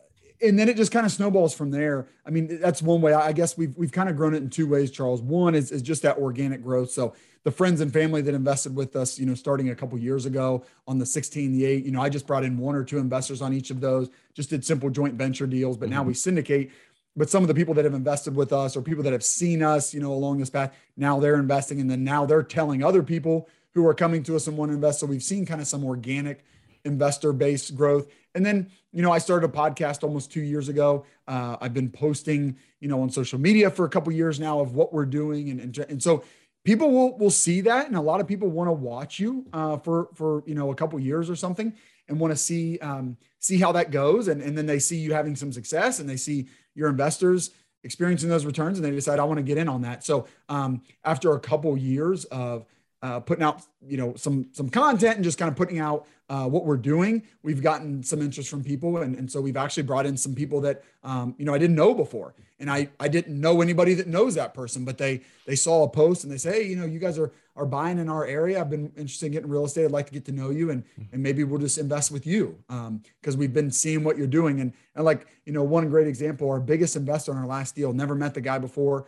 [0.40, 2.06] and then it just kind of snowballs from there.
[2.24, 3.12] I mean, that's one way.
[3.12, 5.20] I guess we've we've kind of grown it in two ways, Charles.
[5.20, 6.92] One is is just that organic growth.
[6.92, 10.26] So the friends and family that invested with us, you know, starting a couple years
[10.26, 12.98] ago on the 16, the eight, you know, I just brought in one or two
[12.98, 15.76] investors on each of those, just did simple joint venture deals.
[15.76, 15.96] But mm-hmm.
[15.96, 16.72] now we syndicate
[17.16, 19.62] but some of the people that have invested with us or people that have seen
[19.62, 23.02] us, you know, along this path, now they're investing and then now they're telling other
[23.02, 25.00] people who are coming to us and want to invest.
[25.00, 26.44] So we've seen kind of some organic
[26.84, 28.08] investor based growth.
[28.34, 31.06] And then, you know, I started a podcast almost two years ago.
[31.28, 34.74] Uh, I've been posting, you know, on social media for a couple years now of
[34.74, 35.50] what we're doing.
[35.50, 36.24] And, and, and so
[36.64, 37.86] people will, will see that.
[37.86, 40.74] And a lot of people want to watch you uh, for, for, you know, a
[40.74, 41.72] couple years or something
[42.08, 44.28] and want to see, um, see how that goes.
[44.28, 47.50] And, and then they see you having some success and they see, your investors
[47.82, 50.04] experiencing those returns and they decide I want to get in on that.
[50.04, 52.66] So um, after a couple years of
[53.02, 56.48] uh, putting out you know some some content and just kind of putting out uh,
[56.48, 57.22] what we're doing.
[57.42, 60.60] We've gotten some interest from people and, and so we've actually brought in some people
[60.62, 62.34] that um, you know i didn't know before.
[62.58, 65.88] And i i didn't know anybody that knows that person but they they saw a
[65.88, 68.60] post and they say hey you know you guys are are buying in our area.
[68.60, 69.84] I've been interested in getting real estate.
[69.84, 70.82] I'd like to get to know you and
[71.12, 74.60] and maybe we'll just invest with you because um, we've been seeing what you're doing.
[74.60, 77.92] And and like you know one great example our biggest investor in our last deal
[77.92, 79.06] never met the guy before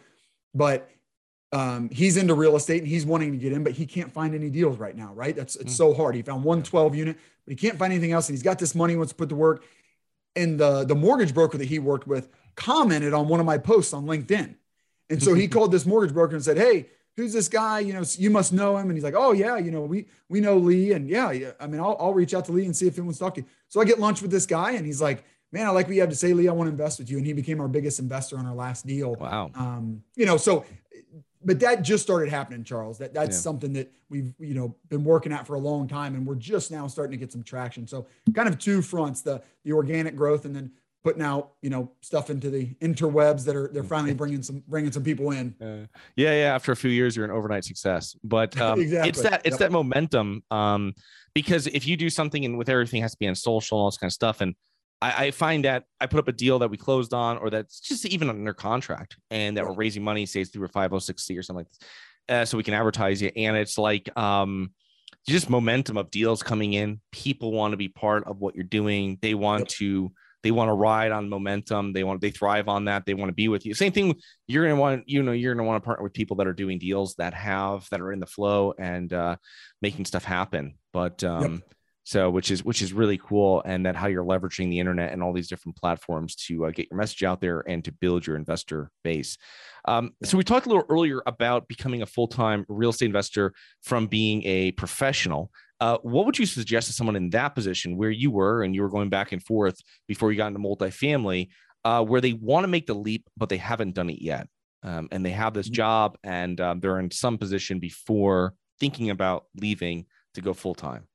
[0.55, 0.91] but
[1.53, 4.35] um, he's into real estate and he's wanting to get in, but he can't find
[4.35, 5.35] any deals right now, right?
[5.35, 5.77] That's it's mm.
[5.77, 6.15] so hard.
[6.15, 8.29] He found one 12 unit, but he can't find anything else.
[8.29, 9.65] And he's got this money, he wants to put to work.
[10.35, 13.93] And the, the mortgage broker that he worked with commented on one of my posts
[13.93, 14.55] on LinkedIn.
[15.09, 17.81] And so he called this mortgage broker and said, Hey, who's this guy?
[17.81, 18.91] You know, you must know him.
[18.91, 21.53] And he's like, Oh yeah, you know, we, we know Lee and yeah, yeah.
[21.61, 23.35] I mean, I'll, I'll reach out to Lee and see if anyone's wants to talk
[23.35, 23.47] to you.
[23.69, 26.01] So I get lunch with this guy and he's like, man, I like what you
[26.01, 26.49] have to say, Lee.
[26.49, 27.17] I want to invest with you.
[27.17, 29.15] And he became our biggest investor on our last deal.
[29.15, 29.51] Wow.
[29.55, 30.65] Um, you know, so
[31.47, 32.99] but that just started happening, Charles.
[32.99, 33.41] That that's yeah.
[33.41, 36.73] something that we've you know been working at for a long time, and we're just
[36.73, 37.87] now starting to get some traction.
[37.87, 40.73] So kind of two fronts: the the organic growth, and then
[41.05, 44.91] putting out you know stuff into the interwebs that are they're finally bringing some bringing
[44.91, 45.55] some people in.
[45.63, 46.55] Uh, yeah, yeah.
[46.55, 48.17] After a few years, you're an overnight success.
[48.25, 49.09] But um, exactly.
[49.09, 49.61] it's that it's yep.
[49.61, 50.43] that momentum.
[50.51, 50.95] Um,
[51.33, 53.91] because if you do something and with everything has to be on social and all
[53.91, 54.57] this kind of stuff, and
[55.03, 57.81] I, I, find that I put up a deal that we closed on, or that's
[57.81, 61.43] just even under contract, and that we're raising money, say it's through a 506c or
[61.43, 61.89] something like this,
[62.29, 63.35] uh, so we can advertise it.
[63.37, 64.71] And it's like um,
[65.29, 67.01] just momentum of deals coming in.
[67.13, 69.19] People want to be part of what you're doing.
[69.21, 69.69] They want yep.
[69.69, 71.93] to they want to ride on momentum.
[71.93, 73.05] They want they thrive on that.
[73.05, 73.75] They want to be with you.
[73.75, 74.15] Same thing.
[74.47, 76.79] You're gonna want you know you're gonna want to partner with people that are doing
[76.79, 79.37] deals that have that are in the flow and uh,
[79.83, 80.79] making stuff happen.
[80.93, 81.76] But um, yep
[82.07, 85.25] so which is which is really cool and that how you're leveraging the internet and
[85.25, 88.37] all these different platforms to uh, get your message out there and to build your
[88.37, 89.37] investor base.
[89.87, 94.07] Um, so we talked a little earlier about becoming a full-time real estate investor from
[94.07, 95.51] being a professional.
[95.81, 98.83] Uh, what would you suggest to someone in that position where you were and you
[98.83, 101.49] were going back and forth before you got into multifamily
[101.85, 104.47] uh, where they want to make the leap but they haven't done it yet?
[104.85, 105.75] Um, and they have this mm-hmm.
[105.75, 111.09] job and um, they're in some position before thinking about leaving to go full-time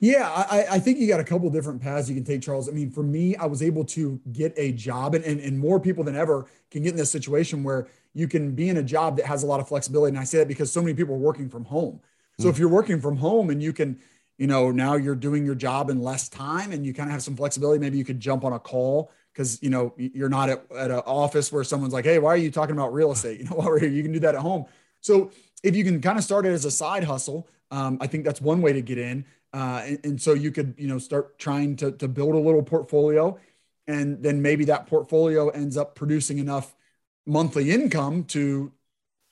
[0.00, 2.68] yeah, I, I, think you got a couple different paths you can take, Charles.
[2.68, 5.80] I mean, for me, I was able to get a job, and, and, and more
[5.80, 9.16] people than ever can get in this situation where you can be in a job
[9.16, 10.10] that has a lot of flexibility.
[10.10, 12.00] And I say that because so many people are working from home.
[12.38, 12.50] So mm.
[12.50, 13.98] if you're working from home and you can,
[14.38, 17.22] you know, now you're doing your job in less time and you kind of have
[17.22, 20.64] some flexibility, maybe you could jump on a call because, you know, you're not at,
[20.74, 23.40] at an office where someone's like, hey, why are you talking about real estate?
[23.40, 24.64] You know, while we're here, you can do that at home.
[25.00, 25.30] So
[25.62, 28.40] if you can kind of start it as a side hustle, um, I think that's
[28.40, 29.24] one way to get in.
[29.56, 32.62] Uh, and, and, so you could, you know, start trying to, to build a little
[32.62, 33.38] portfolio.
[33.86, 36.76] And then maybe that portfolio ends up producing enough
[37.24, 38.70] monthly income to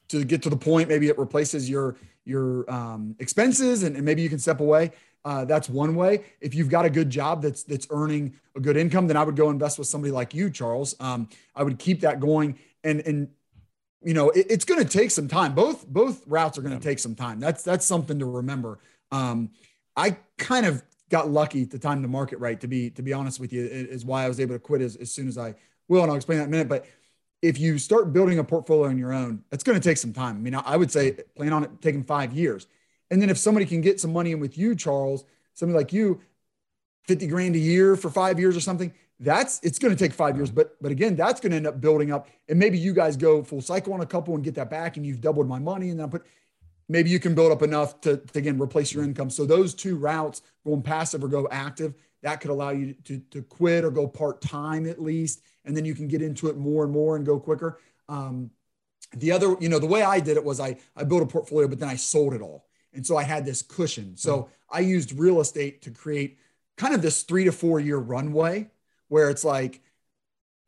[0.08, 4.22] to get to the point maybe it replaces your your um, expenses and, and, maybe
[4.22, 4.92] you can step away.
[5.26, 6.24] Uh, that's one way.
[6.40, 9.36] If you've got a good job that's that's earning a good income then i would
[9.36, 10.96] go invest with somebody like you charles.
[11.00, 13.28] Um, i would keep that going and and
[14.02, 15.54] you know it, it's going to take some time.
[15.54, 16.90] Both both routes are going to yeah.
[16.90, 17.40] take some time.
[17.40, 18.78] That's that's something to remember.
[19.12, 19.50] Um,
[19.96, 22.60] I kind of got lucky to time the market right.
[22.60, 24.96] To be to be honest with you, is why I was able to quit as,
[24.96, 25.54] as soon as I
[25.88, 26.68] will, and I'll explain that in a minute.
[26.68, 26.86] But
[27.42, 30.36] if you start building a portfolio on your own, it's going to take some time.
[30.36, 32.66] I mean, I would say plan on it taking five years,
[33.10, 36.20] and then if somebody can get some money in with you, Charles, somebody like you,
[37.02, 40.36] fifty grand a year for five years or something, that's it's going to take five
[40.36, 40.50] years.
[40.50, 43.42] But but again, that's going to end up building up, and maybe you guys go
[43.42, 46.00] full cycle on a couple and get that back, and you've doubled my money, and
[46.00, 46.26] then I put
[46.88, 49.30] maybe you can build up enough to, to again replace your income.
[49.30, 53.42] So those two routes, going passive or go active, that could allow you to, to
[53.42, 56.84] quit or go part time at least, and then you can get into it more
[56.84, 57.80] and more and go quicker.
[58.08, 58.50] Um,
[59.16, 61.68] the other, you know, the way I did it was I I built a portfolio,
[61.68, 64.16] but then I sold it all, and so I had this cushion.
[64.16, 64.76] So mm-hmm.
[64.76, 66.38] I used real estate to create
[66.76, 68.70] kind of this three to four year runway
[69.08, 69.80] where it's like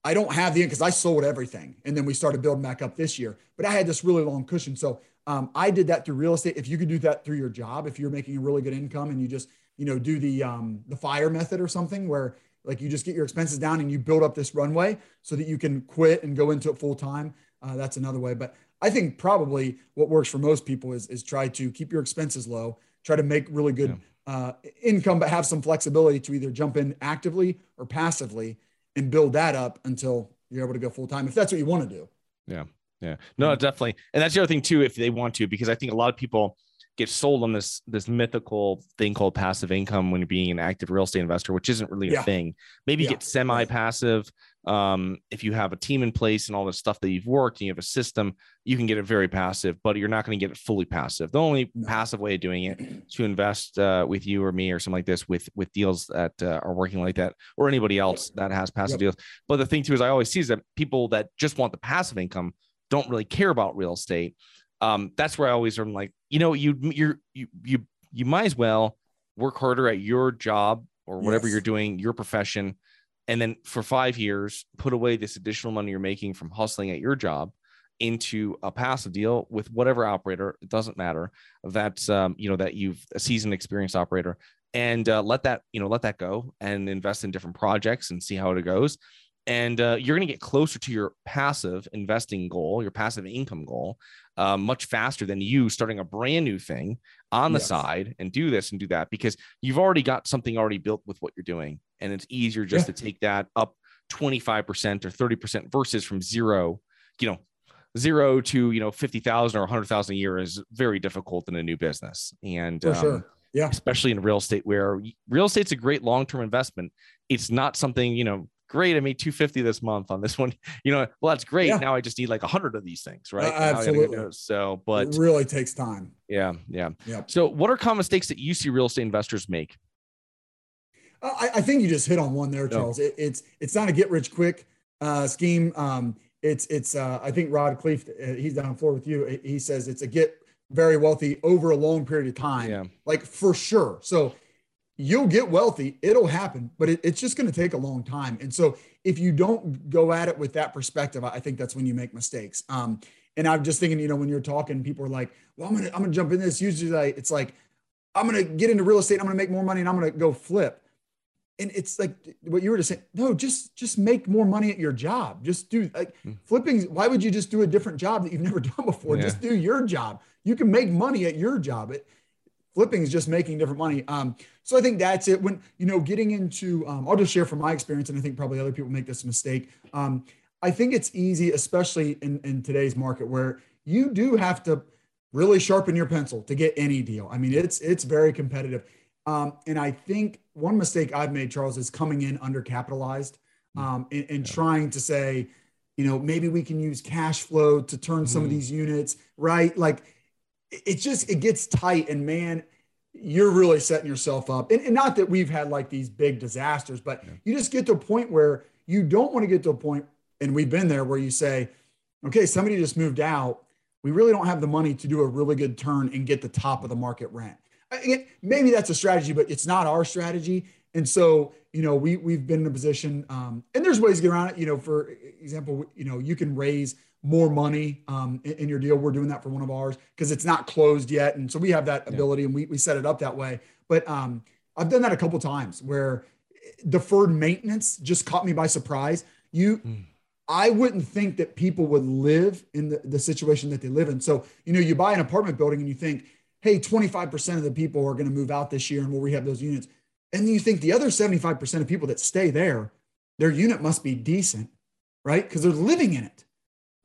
[0.05, 2.97] I don't have the because I sold everything, and then we started building back up
[2.97, 3.39] this year.
[3.57, 6.57] But I had this really long cushion, so um, I did that through real estate.
[6.57, 9.11] If you could do that through your job, if you're making a really good income
[9.11, 12.81] and you just, you know, do the um, the fire method or something where like
[12.81, 15.59] you just get your expenses down and you build up this runway so that you
[15.59, 17.35] can quit and go into it full time.
[17.63, 18.35] Uh, that's another way.
[18.35, 22.01] But I think probably what works for most people is is try to keep your
[22.01, 24.35] expenses low, try to make really good yeah.
[24.35, 28.59] uh, income, but have some flexibility to either jump in actively or passively
[28.95, 31.67] and build that up until you're able to go full time if that's what you
[31.67, 32.09] want to do.
[32.47, 32.65] Yeah.
[33.01, 33.17] Yeah.
[33.37, 33.97] No, definitely.
[34.15, 36.09] And that's the other thing too, if they want to, because I think a lot
[36.09, 36.57] of people
[36.97, 40.91] get sold on this this mythical thing called passive income when you're being an active
[40.91, 42.21] real estate investor, which isn't really yeah.
[42.21, 42.55] a thing.
[42.87, 43.11] Maybe yeah.
[43.11, 44.27] get semi-passive,
[44.67, 47.61] um, if you have a team in place and all the stuff that you've worked
[47.61, 50.39] and you have a system, you can get it very passive, but you're not going
[50.39, 51.31] to get it fully passive.
[51.31, 51.87] The only no.
[51.87, 55.07] passive way of doing it to invest uh, with you or me or something like
[55.07, 58.71] this with with deals that uh, are working like that, or anybody else that has
[58.71, 59.01] passive yep.
[59.01, 59.17] deals.
[59.49, 61.79] But the thing too is, I always see is that people that just want the
[61.79, 62.55] passive income
[62.91, 64.37] don't really care about real estate.
[64.81, 68.47] Um, that's where I always am like, you know, you you're you you you might
[68.47, 68.97] as well
[69.37, 71.53] work harder at your job or whatever yes.
[71.53, 72.77] you're doing, your profession
[73.29, 76.99] and then for five years put away this additional money you're making from hustling at
[76.99, 77.53] your job
[77.99, 81.31] into a passive deal with whatever operator it doesn't matter
[81.65, 84.37] that's um, you know that you've a seasoned experienced operator
[84.75, 88.23] and uh, let that you know let that go and invest in different projects and
[88.23, 88.99] see how it goes
[89.47, 93.65] and uh, you're going to get closer to your passive investing goal your passive income
[93.65, 93.99] goal
[94.37, 96.99] uh, much faster than you starting a brand new thing
[97.33, 97.69] on the yes.
[97.69, 101.17] side and do this and do that because you've already got something already built with
[101.21, 102.95] what you're doing and it's easier just yeah.
[102.95, 103.75] to take that up
[104.13, 106.81] 25% or 30% versus from zero
[107.21, 107.39] you know
[107.97, 111.77] zero to you know 50,000 or 100,000 a year is very difficult in a new
[111.77, 113.27] business and um, sure.
[113.53, 116.93] yeah especially in real estate where real estate's a great long-term investment
[117.29, 120.53] it's not something you know great i made 250 this month on this one
[120.85, 121.79] you know well that's great yeah.
[121.79, 125.17] now i just need like 100 of these things right uh, absolutely so but it
[125.19, 128.87] really takes time yeah yeah yeah so what are common mistakes that you see real
[128.87, 129.77] estate investors make
[131.23, 132.99] I, I, think you just hit on one there, Charles.
[132.99, 134.67] It, it's it's not a get rich quick
[135.01, 135.73] uh, scheme.
[135.75, 139.41] Um, it's it's uh, I think Rod Khleif, uh, he's down the floor with you.
[139.43, 140.37] He says it's a get
[140.71, 142.71] very wealthy over a long period of time.
[142.71, 142.85] Yeah.
[143.05, 143.99] Like for sure.
[144.03, 144.35] So
[144.97, 145.99] you'll get wealthy.
[146.03, 148.39] It'll happen, but it, it's just going to take a long time.
[148.41, 151.87] And so if you don't go at it with that perspective, I think that's when
[151.87, 152.65] you make mistakes.
[152.69, 153.01] Um,
[153.37, 155.91] and I'm just thinking, you know, when you're talking, people are like, "Well, I'm gonna
[155.93, 157.55] I'm gonna jump in this." Usually, like, it's like
[158.15, 159.21] I'm gonna get into real estate.
[159.21, 160.83] I'm gonna make more money, and I'm gonna go flip
[161.59, 164.79] and it's like what you were just saying no just just make more money at
[164.79, 166.37] your job just do like mm.
[166.45, 169.23] flipping why would you just do a different job that you've never done before yeah.
[169.23, 172.07] just do your job you can make money at your job it
[172.75, 175.99] flipping is just making different money um, so i think that's it when you know
[175.99, 178.91] getting into um, i'll just share from my experience and i think probably other people
[178.91, 180.25] make this mistake um,
[180.63, 184.83] i think it's easy especially in, in today's market where you do have to
[185.33, 188.85] really sharpen your pencil to get any deal i mean it's it's very competitive
[189.27, 193.35] um, and I think one mistake I've made, Charles, is coming in undercapitalized
[193.77, 193.83] mm.
[193.83, 194.55] um, and, and yeah.
[194.55, 195.49] trying to say,
[195.97, 198.27] you know, maybe we can use cash flow to turn mm-hmm.
[198.27, 198.57] some of mm-hmm.
[198.57, 199.77] these units, right?
[199.77, 200.03] Like
[200.71, 202.63] it just it gets tight, and man,
[203.23, 204.71] you're really setting yourself up.
[204.71, 207.33] And, and not that we've had like these big disasters, but yeah.
[207.45, 210.07] you just get to a point where you don't want to get to a point,
[210.41, 211.69] and we've been there where you say,
[212.25, 213.63] okay, somebody just moved out.
[214.03, 216.49] We really don't have the money to do a really good turn and get the
[216.49, 217.57] top of the market rent
[217.91, 220.67] again, maybe that's a strategy, but it's not our strategy.
[220.95, 224.23] And so, you know, we we've been in a position, um, and there's ways to
[224.23, 224.59] get around it.
[224.59, 228.79] You know, for example, you know, you can raise more money um, in, in, your
[228.79, 228.97] deal.
[228.97, 231.71] We're doing that for one of ours because it's not closed yet, and so we
[231.73, 232.47] have that ability, yeah.
[232.47, 233.61] and we we set it up that way.
[233.89, 234.43] But um,
[234.77, 236.25] I've done that a couple times where
[236.89, 239.25] deferred maintenance just caught me by surprise.
[239.53, 239.79] You.
[239.79, 240.05] Mm.
[240.49, 244.21] I wouldn't think that people would live in the, the situation that they live in.
[244.21, 246.25] So, you know, you buy an apartment building and you think,
[246.61, 249.45] hey, 25% of the people are going to move out this year and we'll rehab
[249.45, 249.89] those units.
[250.33, 252.93] And you think the other 75% of people that stay there,
[253.41, 254.71] their unit must be decent,
[255.25, 255.43] right?
[255.43, 256.45] Because they're living in it.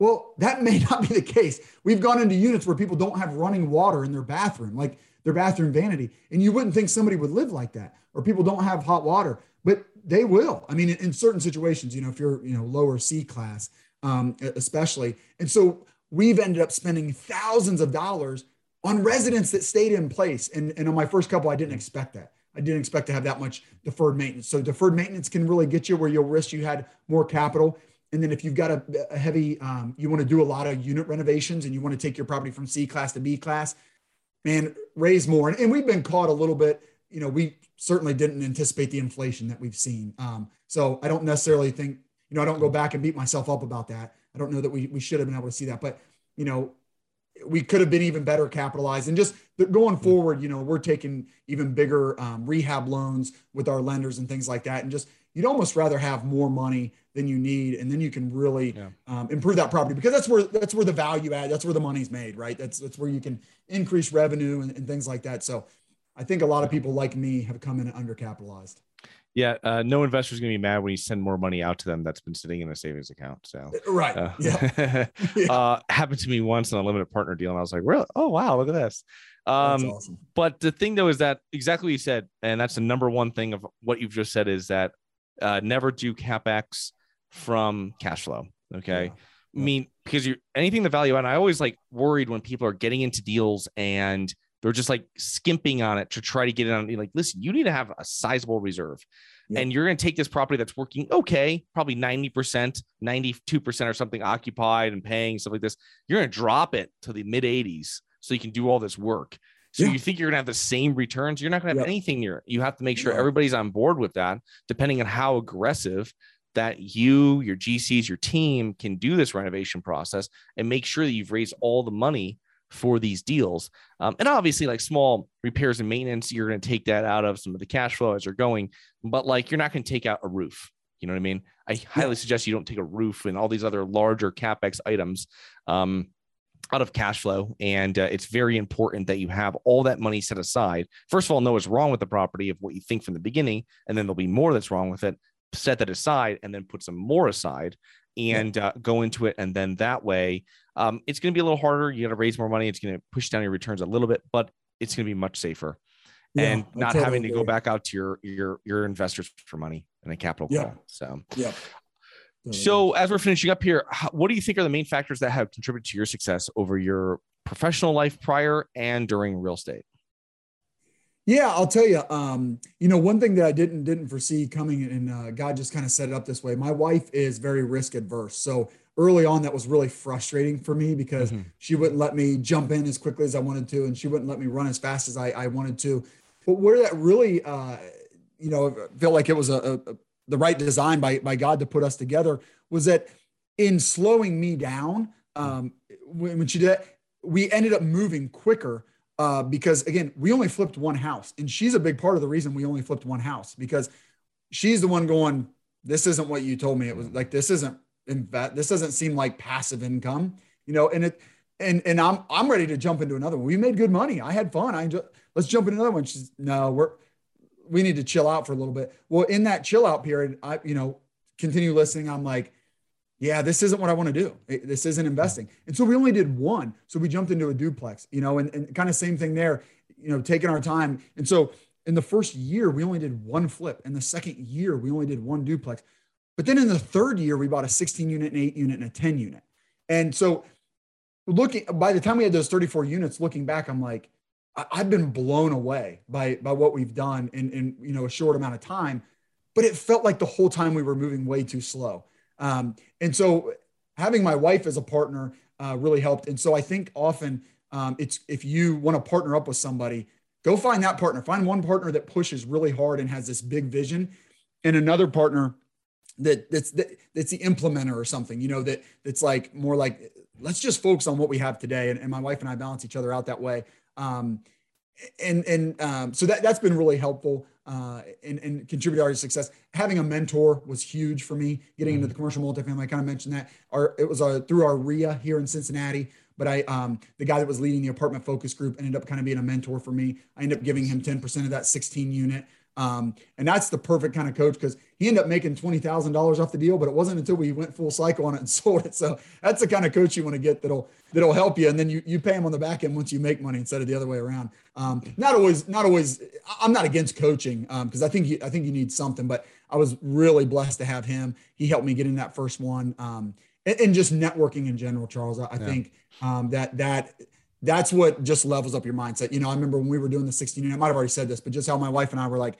[0.02, 1.60] Well, that may not be the case.
[1.84, 5.32] We've gone into units where people don't have running water in their bathroom, like their
[5.32, 6.10] bathroom vanity.
[6.32, 7.94] And you wouldn't think somebody would live like that.
[8.12, 10.66] Or people don't have hot water, but they will.
[10.68, 13.70] I mean, in, in certain situations, you know, if you're, you know, lower C class,
[14.02, 15.14] um, especially.
[15.38, 18.44] And so we've ended up spending thousands of dollars
[18.82, 20.48] on residents that stayed in place.
[20.48, 22.32] And, and on my first couple, I didn't expect that.
[22.56, 24.48] I didn't expect to have that much deferred maintenance.
[24.48, 27.78] So deferred maintenance can really get you where you'll risk you had more capital.
[28.12, 30.66] And then if you've got a, a heavy, um, you want to do a lot
[30.66, 33.36] of unit renovations and you want to take your property from C class to B
[33.36, 33.74] class,
[34.44, 35.48] man, raise more.
[35.48, 36.82] And, and we've been caught a little bit.
[37.10, 40.14] You know, we certainly didn't anticipate the inflation that we've seen.
[40.18, 41.98] Um, so I don't necessarily think,
[42.28, 44.14] you know, I don't go back and beat myself up about that.
[44.34, 45.98] I don't know that we, we should have been able to see that, but
[46.36, 46.72] you know,
[47.46, 49.34] we could have been even better capitalized and just
[49.70, 54.28] going forward you know we're taking even bigger um, rehab loans with our lenders and
[54.28, 57.90] things like that and just you'd almost rather have more money than you need and
[57.90, 58.88] then you can really yeah.
[59.06, 61.80] um, improve that property because that's where that's where the value add that's where the
[61.80, 65.42] money's made right that's that's where you can increase revenue and, and things like that
[65.42, 65.66] so
[66.16, 68.80] i think a lot of people like me have come in undercapitalized
[69.34, 71.78] yeah, uh, no investor is going to be mad when you send more money out
[71.78, 73.38] to them that's been sitting in a savings account.
[73.44, 75.06] So uh, right, uh, yeah.
[75.36, 75.52] yeah.
[75.52, 78.04] Uh, happened to me once in a limited partner deal, and I was like, really?
[78.14, 79.04] Oh wow, look at this.
[79.46, 80.18] Um, awesome.
[80.34, 83.32] But the thing though is that exactly what you said, and that's the number one
[83.32, 84.92] thing of what you've just said is that
[85.40, 86.92] uh, never do capex
[87.30, 88.46] from cash flow.
[88.74, 89.06] Okay.
[89.06, 89.12] Yeah.
[89.54, 92.72] I mean, because you're anything the value add, I always like worried when people are
[92.72, 96.70] getting into deals and they're just like skimping on it to try to get it
[96.70, 96.88] on.
[96.88, 99.04] you Like, listen, you need to have a sizable reserve.
[99.48, 99.60] Yeah.
[99.60, 104.22] And you're going to take this property that's working okay, probably 90%, 92% or something
[104.22, 105.76] occupied and paying stuff like this.
[106.08, 108.96] You're going to drop it to the mid 80s so you can do all this
[108.96, 109.36] work.
[109.72, 109.92] So yeah.
[109.92, 111.40] you think you're going to have the same returns?
[111.40, 111.92] You're not going to have yep.
[111.92, 112.42] anything near.
[112.46, 116.12] You have to make sure everybody's on board with that, depending on how aggressive
[116.54, 121.12] that you, your GCs, your team can do this renovation process and make sure that
[121.12, 122.38] you've raised all the money
[122.70, 123.70] for these deals.
[124.00, 127.38] Um, and obviously, like small repairs and maintenance, you're going to take that out of
[127.38, 128.70] some of the cash flow as you're going,
[129.04, 130.70] but like you're not going to take out a roof.
[131.00, 131.42] You know what I mean?
[131.68, 132.14] I highly yeah.
[132.14, 135.26] suggest you don't take a roof and all these other larger capex items
[135.66, 136.08] um,
[136.72, 137.54] out of cash flow.
[137.60, 140.86] And uh, it's very important that you have all that money set aside.
[141.08, 143.20] First of all, know what's wrong with the property of what you think from the
[143.20, 145.16] beginning, and then there'll be more that's wrong with it.
[145.54, 147.76] Set that aside, and then put some more aside,
[148.16, 149.34] and uh, go into it.
[149.36, 150.44] And then that way,
[150.76, 151.90] um, it's going to be a little harder.
[151.90, 152.68] You got to raise more money.
[152.68, 154.50] It's going to push down your returns a little bit, but
[154.80, 155.76] it's going to be much safer.
[156.34, 157.40] Yeah, and not totally having to agree.
[157.40, 160.64] go back out to your your your investors for money and a capital yeah.
[160.64, 160.84] call.
[160.86, 161.52] So yeah.
[162.50, 165.30] So as we're finishing up here, what do you think are the main factors that
[165.30, 169.84] have contributed to your success over your professional life prior and during real estate?
[171.24, 172.02] Yeah, I'll tell you.
[172.10, 175.72] Um, you know, one thing that I didn't didn't foresee coming, and uh, God just
[175.72, 176.56] kind of set it up this way.
[176.56, 180.94] My wife is very risk adverse, so early on that was really frustrating for me
[180.94, 181.48] because mm-hmm.
[181.58, 184.28] she wouldn't let me jump in as quickly as I wanted to, and she wouldn't
[184.28, 186.02] let me run as fast as I, I wanted to.
[186.44, 187.76] But where that really, uh,
[188.38, 189.96] you know, felt like it was a, a,
[190.28, 193.08] the right design by by God to put us together was that
[193.58, 195.72] in slowing me down um,
[196.06, 196.78] when, she did,
[197.22, 198.84] we ended up moving quicker
[199.18, 202.28] uh, because again, we only flipped one house, and she's a big part of the
[202.28, 203.90] reason we only flipped one house because
[204.50, 205.46] she's the one going,
[205.84, 207.30] "This isn't what you told me it was like.
[207.30, 208.56] This isn't invest.
[208.56, 211.20] This doesn't seem like passive income, you know." And it,
[211.60, 213.46] and and I'm I'm ready to jump into another one.
[213.46, 214.20] We made good money.
[214.20, 214.74] I had fun.
[214.74, 215.00] I enjoy,
[215.36, 216.04] let's jump into another one.
[216.04, 216.92] She's no, we're
[217.72, 218.94] we need to chill out for a little bit.
[219.08, 220.98] Well, in that chill out period, I you know
[221.38, 222.08] continue listening.
[222.08, 222.52] I'm like
[223.22, 224.36] yeah, this isn't what I want to do.
[224.48, 225.48] This isn't investing.
[225.68, 226.74] And so we only did one.
[226.88, 229.62] So we jumped into a duplex, you know, and, and kind of same thing there,
[229.96, 231.00] you know, taking our time.
[231.16, 231.52] And so
[231.86, 233.80] in the first year, we only did one flip.
[233.84, 235.84] In the second year, we only did one duplex.
[236.36, 238.88] But then in the third year, we bought a 16 unit, an eight unit, and
[238.88, 239.44] a 10 unit.
[239.88, 240.44] And so
[241.28, 244.08] looking by the time we had those 34 units, looking back, I'm like,
[244.54, 248.36] I've been blown away by by what we've done in, in you know a short
[248.36, 249.02] amount of time.
[249.54, 252.04] But it felt like the whole time we were moving way too slow.
[252.38, 253.52] Um, and so
[253.96, 256.26] having my wife as a partner uh, really helped.
[256.26, 260.06] And so I think often um, it's if you want to partner up with somebody,
[260.42, 261.22] go find that partner.
[261.22, 264.10] Find one partner that pushes really hard and has this big vision,
[264.64, 265.54] and another partner
[266.18, 268.40] that that's that, that's the implementer or something.
[268.40, 271.90] You know that that's like more like let's just focus on what we have today.
[271.90, 273.64] And, and my wife and I balance each other out that way.
[273.96, 274.40] Um,
[275.22, 279.14] and and um, so that that's been really helpful uh, and, and contribute to our
[279.14, 279.50] success.
[279.74, 281.60] Having a mentor was huge for me.
[281.78, 282.04] Getting mm-hmm.
[282.04, 283.50] into the commercial multifamily, I kind of mentioned that.
[283.70, 286.10] Our it was uh, through our REIA here in Cincinnati.
[286.38, 289.18] But I, um, the guy that was leading the apartment focus group, ended up kind
[289.18, 290.16] of being a mentor for me.
[290.36, 292.46] I ended up giving him 10% of that 16 unit.
[292.76, 296.12] Um, and that's the perfect kind of coach because he ended up making twenty thousand
[296.12, 298.48] dollars off the deal, but it wasn't until we went full cycle on it and
[298.60, 298.94] sold it.
[298.94, 301.76] So that's the kind of coach you want to get that'll that'll help you, and
[301.76, 303.88] then you you pay him on the back end once you make money instead of
[303.88, 304.50] the other way around.
[304.76, 306.22] Um, not always, not always.
[306.60, 309.44] I'm not against coaching because um, I think you, I think you need something, but
[309.70, 311.34] I was really blessed to have him.
[311.56, 313.34] He helped me get in that first one, um,
[313.66, 315.40] and, and, just networking in general, Charles.
[315.40, 315.66] I, I yeah.
[315.66, 317.14] think um, that that
[317.62, 319.32] that's what just levels up your mindset.
[319.32, 321.28] You know, I remember when we were doing the 16 I might have already said
[321.28, 322.54] this, but just how my wife and I were like,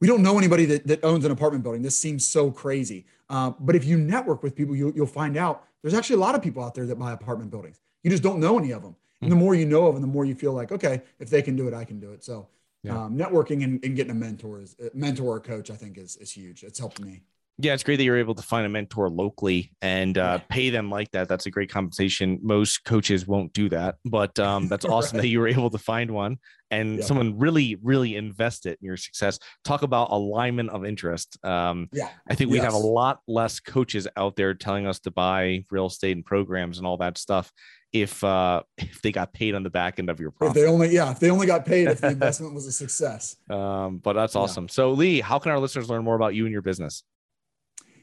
[0.00, 1.82] we don't know anybody that, that owns an apartment building.
[1.82, 3.06] This seems so crazy.
[3.28, 6.34] Uh, but if you network with people, you, you'll find out there's actually a lot
[6.34, 7.80] of people out there that buy apartment buildings.
[8.02, 8.96] You just don't know any of them.
[9.20, 9.42] And the hmm.
[9.42, 11.66] more you know of them, the more you feel like, okay, if they can do
[11.66, 12.22] it, I can do it.
[12.22, 12.48] So
[12.84, 13.04] yeah.
[13.04, 16.30] um, networking and, and, getting a mentor is mentor or coach, I think is, is
[16.30, 16.62] huge.
[16.62, 17.22] It's helped me.
[17.60, 20.90] Yeah, it's great that you're able to find a mentor locally and uh, pay them
[20.90, 21.28] like that.
[21.28, 22.38] That's a great compensation.
[22.40, 25.22] Most coaches won't do that, but um, that's awesome right.
[25.22, 26.38] that you were able to find one
[26.70, 27.04] and yeah.
[27.04, 29.38] someone really, really invested in your success.
[29.64, 31.44] Talk about alignment of interest.
[31.44, 32.64] Um, yeah, I think we yes.
[32.64, 36.78] have a lot less coaches out there telling us to buy real estate and programs
[36.78, 37.52] and all that stuff
[37.90, 40.56] if uh if they got paid on the back end of your profit.
[40.56, 43.36] If they only yeah, if they only got paid if the investment was a success.
[43.48, 44.64] Um, but that's awesome.
[44.64, 44.72] Yeah.
[44.72, 47.02] So Lee, how can our listeners learn more about you and your business?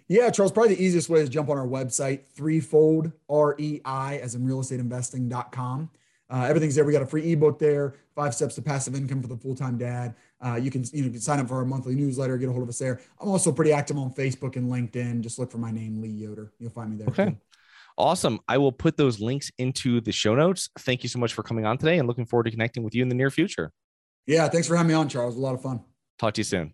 [0.08, 4.18] Yeah, Charles, probably the easiest way is jump on our website, threefold, R E I,
[4.18, 5.90] as in realestateinvesting.com.
[6.30, 6.86] Uh, everything's there.
[6.86, 9.78] We got a free ebook there, Five Steps to Passive Income for the Full Time
[9.78, 10.16] Dad.
[10.44, 12.64] Uh, you can you know can sign up for our monthly newsletter, get a hold
[12.64, 13.00] of us there.
[13.20, 15.22] I'm also pretty active on Facebook and LinkedIn.
[15.22, 16.52] Just look for my name, Lee Yoder.
[16.60, 17.08] You'll find me there.
[17.08, 17.32] Okay.
[17.32, 17.38] Too.
[17.98, 18.40] Awesome.
[18.48, 20.70] I will put those links into the show notes.
[20.80, 23.02] Thank you so much for coming on today and looking forward to connecting with you
[23.02, 23.72] in the near future.
[24.28, 25.38] Yeah, thanks for having me on, Charles.
[25.38, 25.82] A lot of fun.
[26.20, 26.74] Talk to you soon.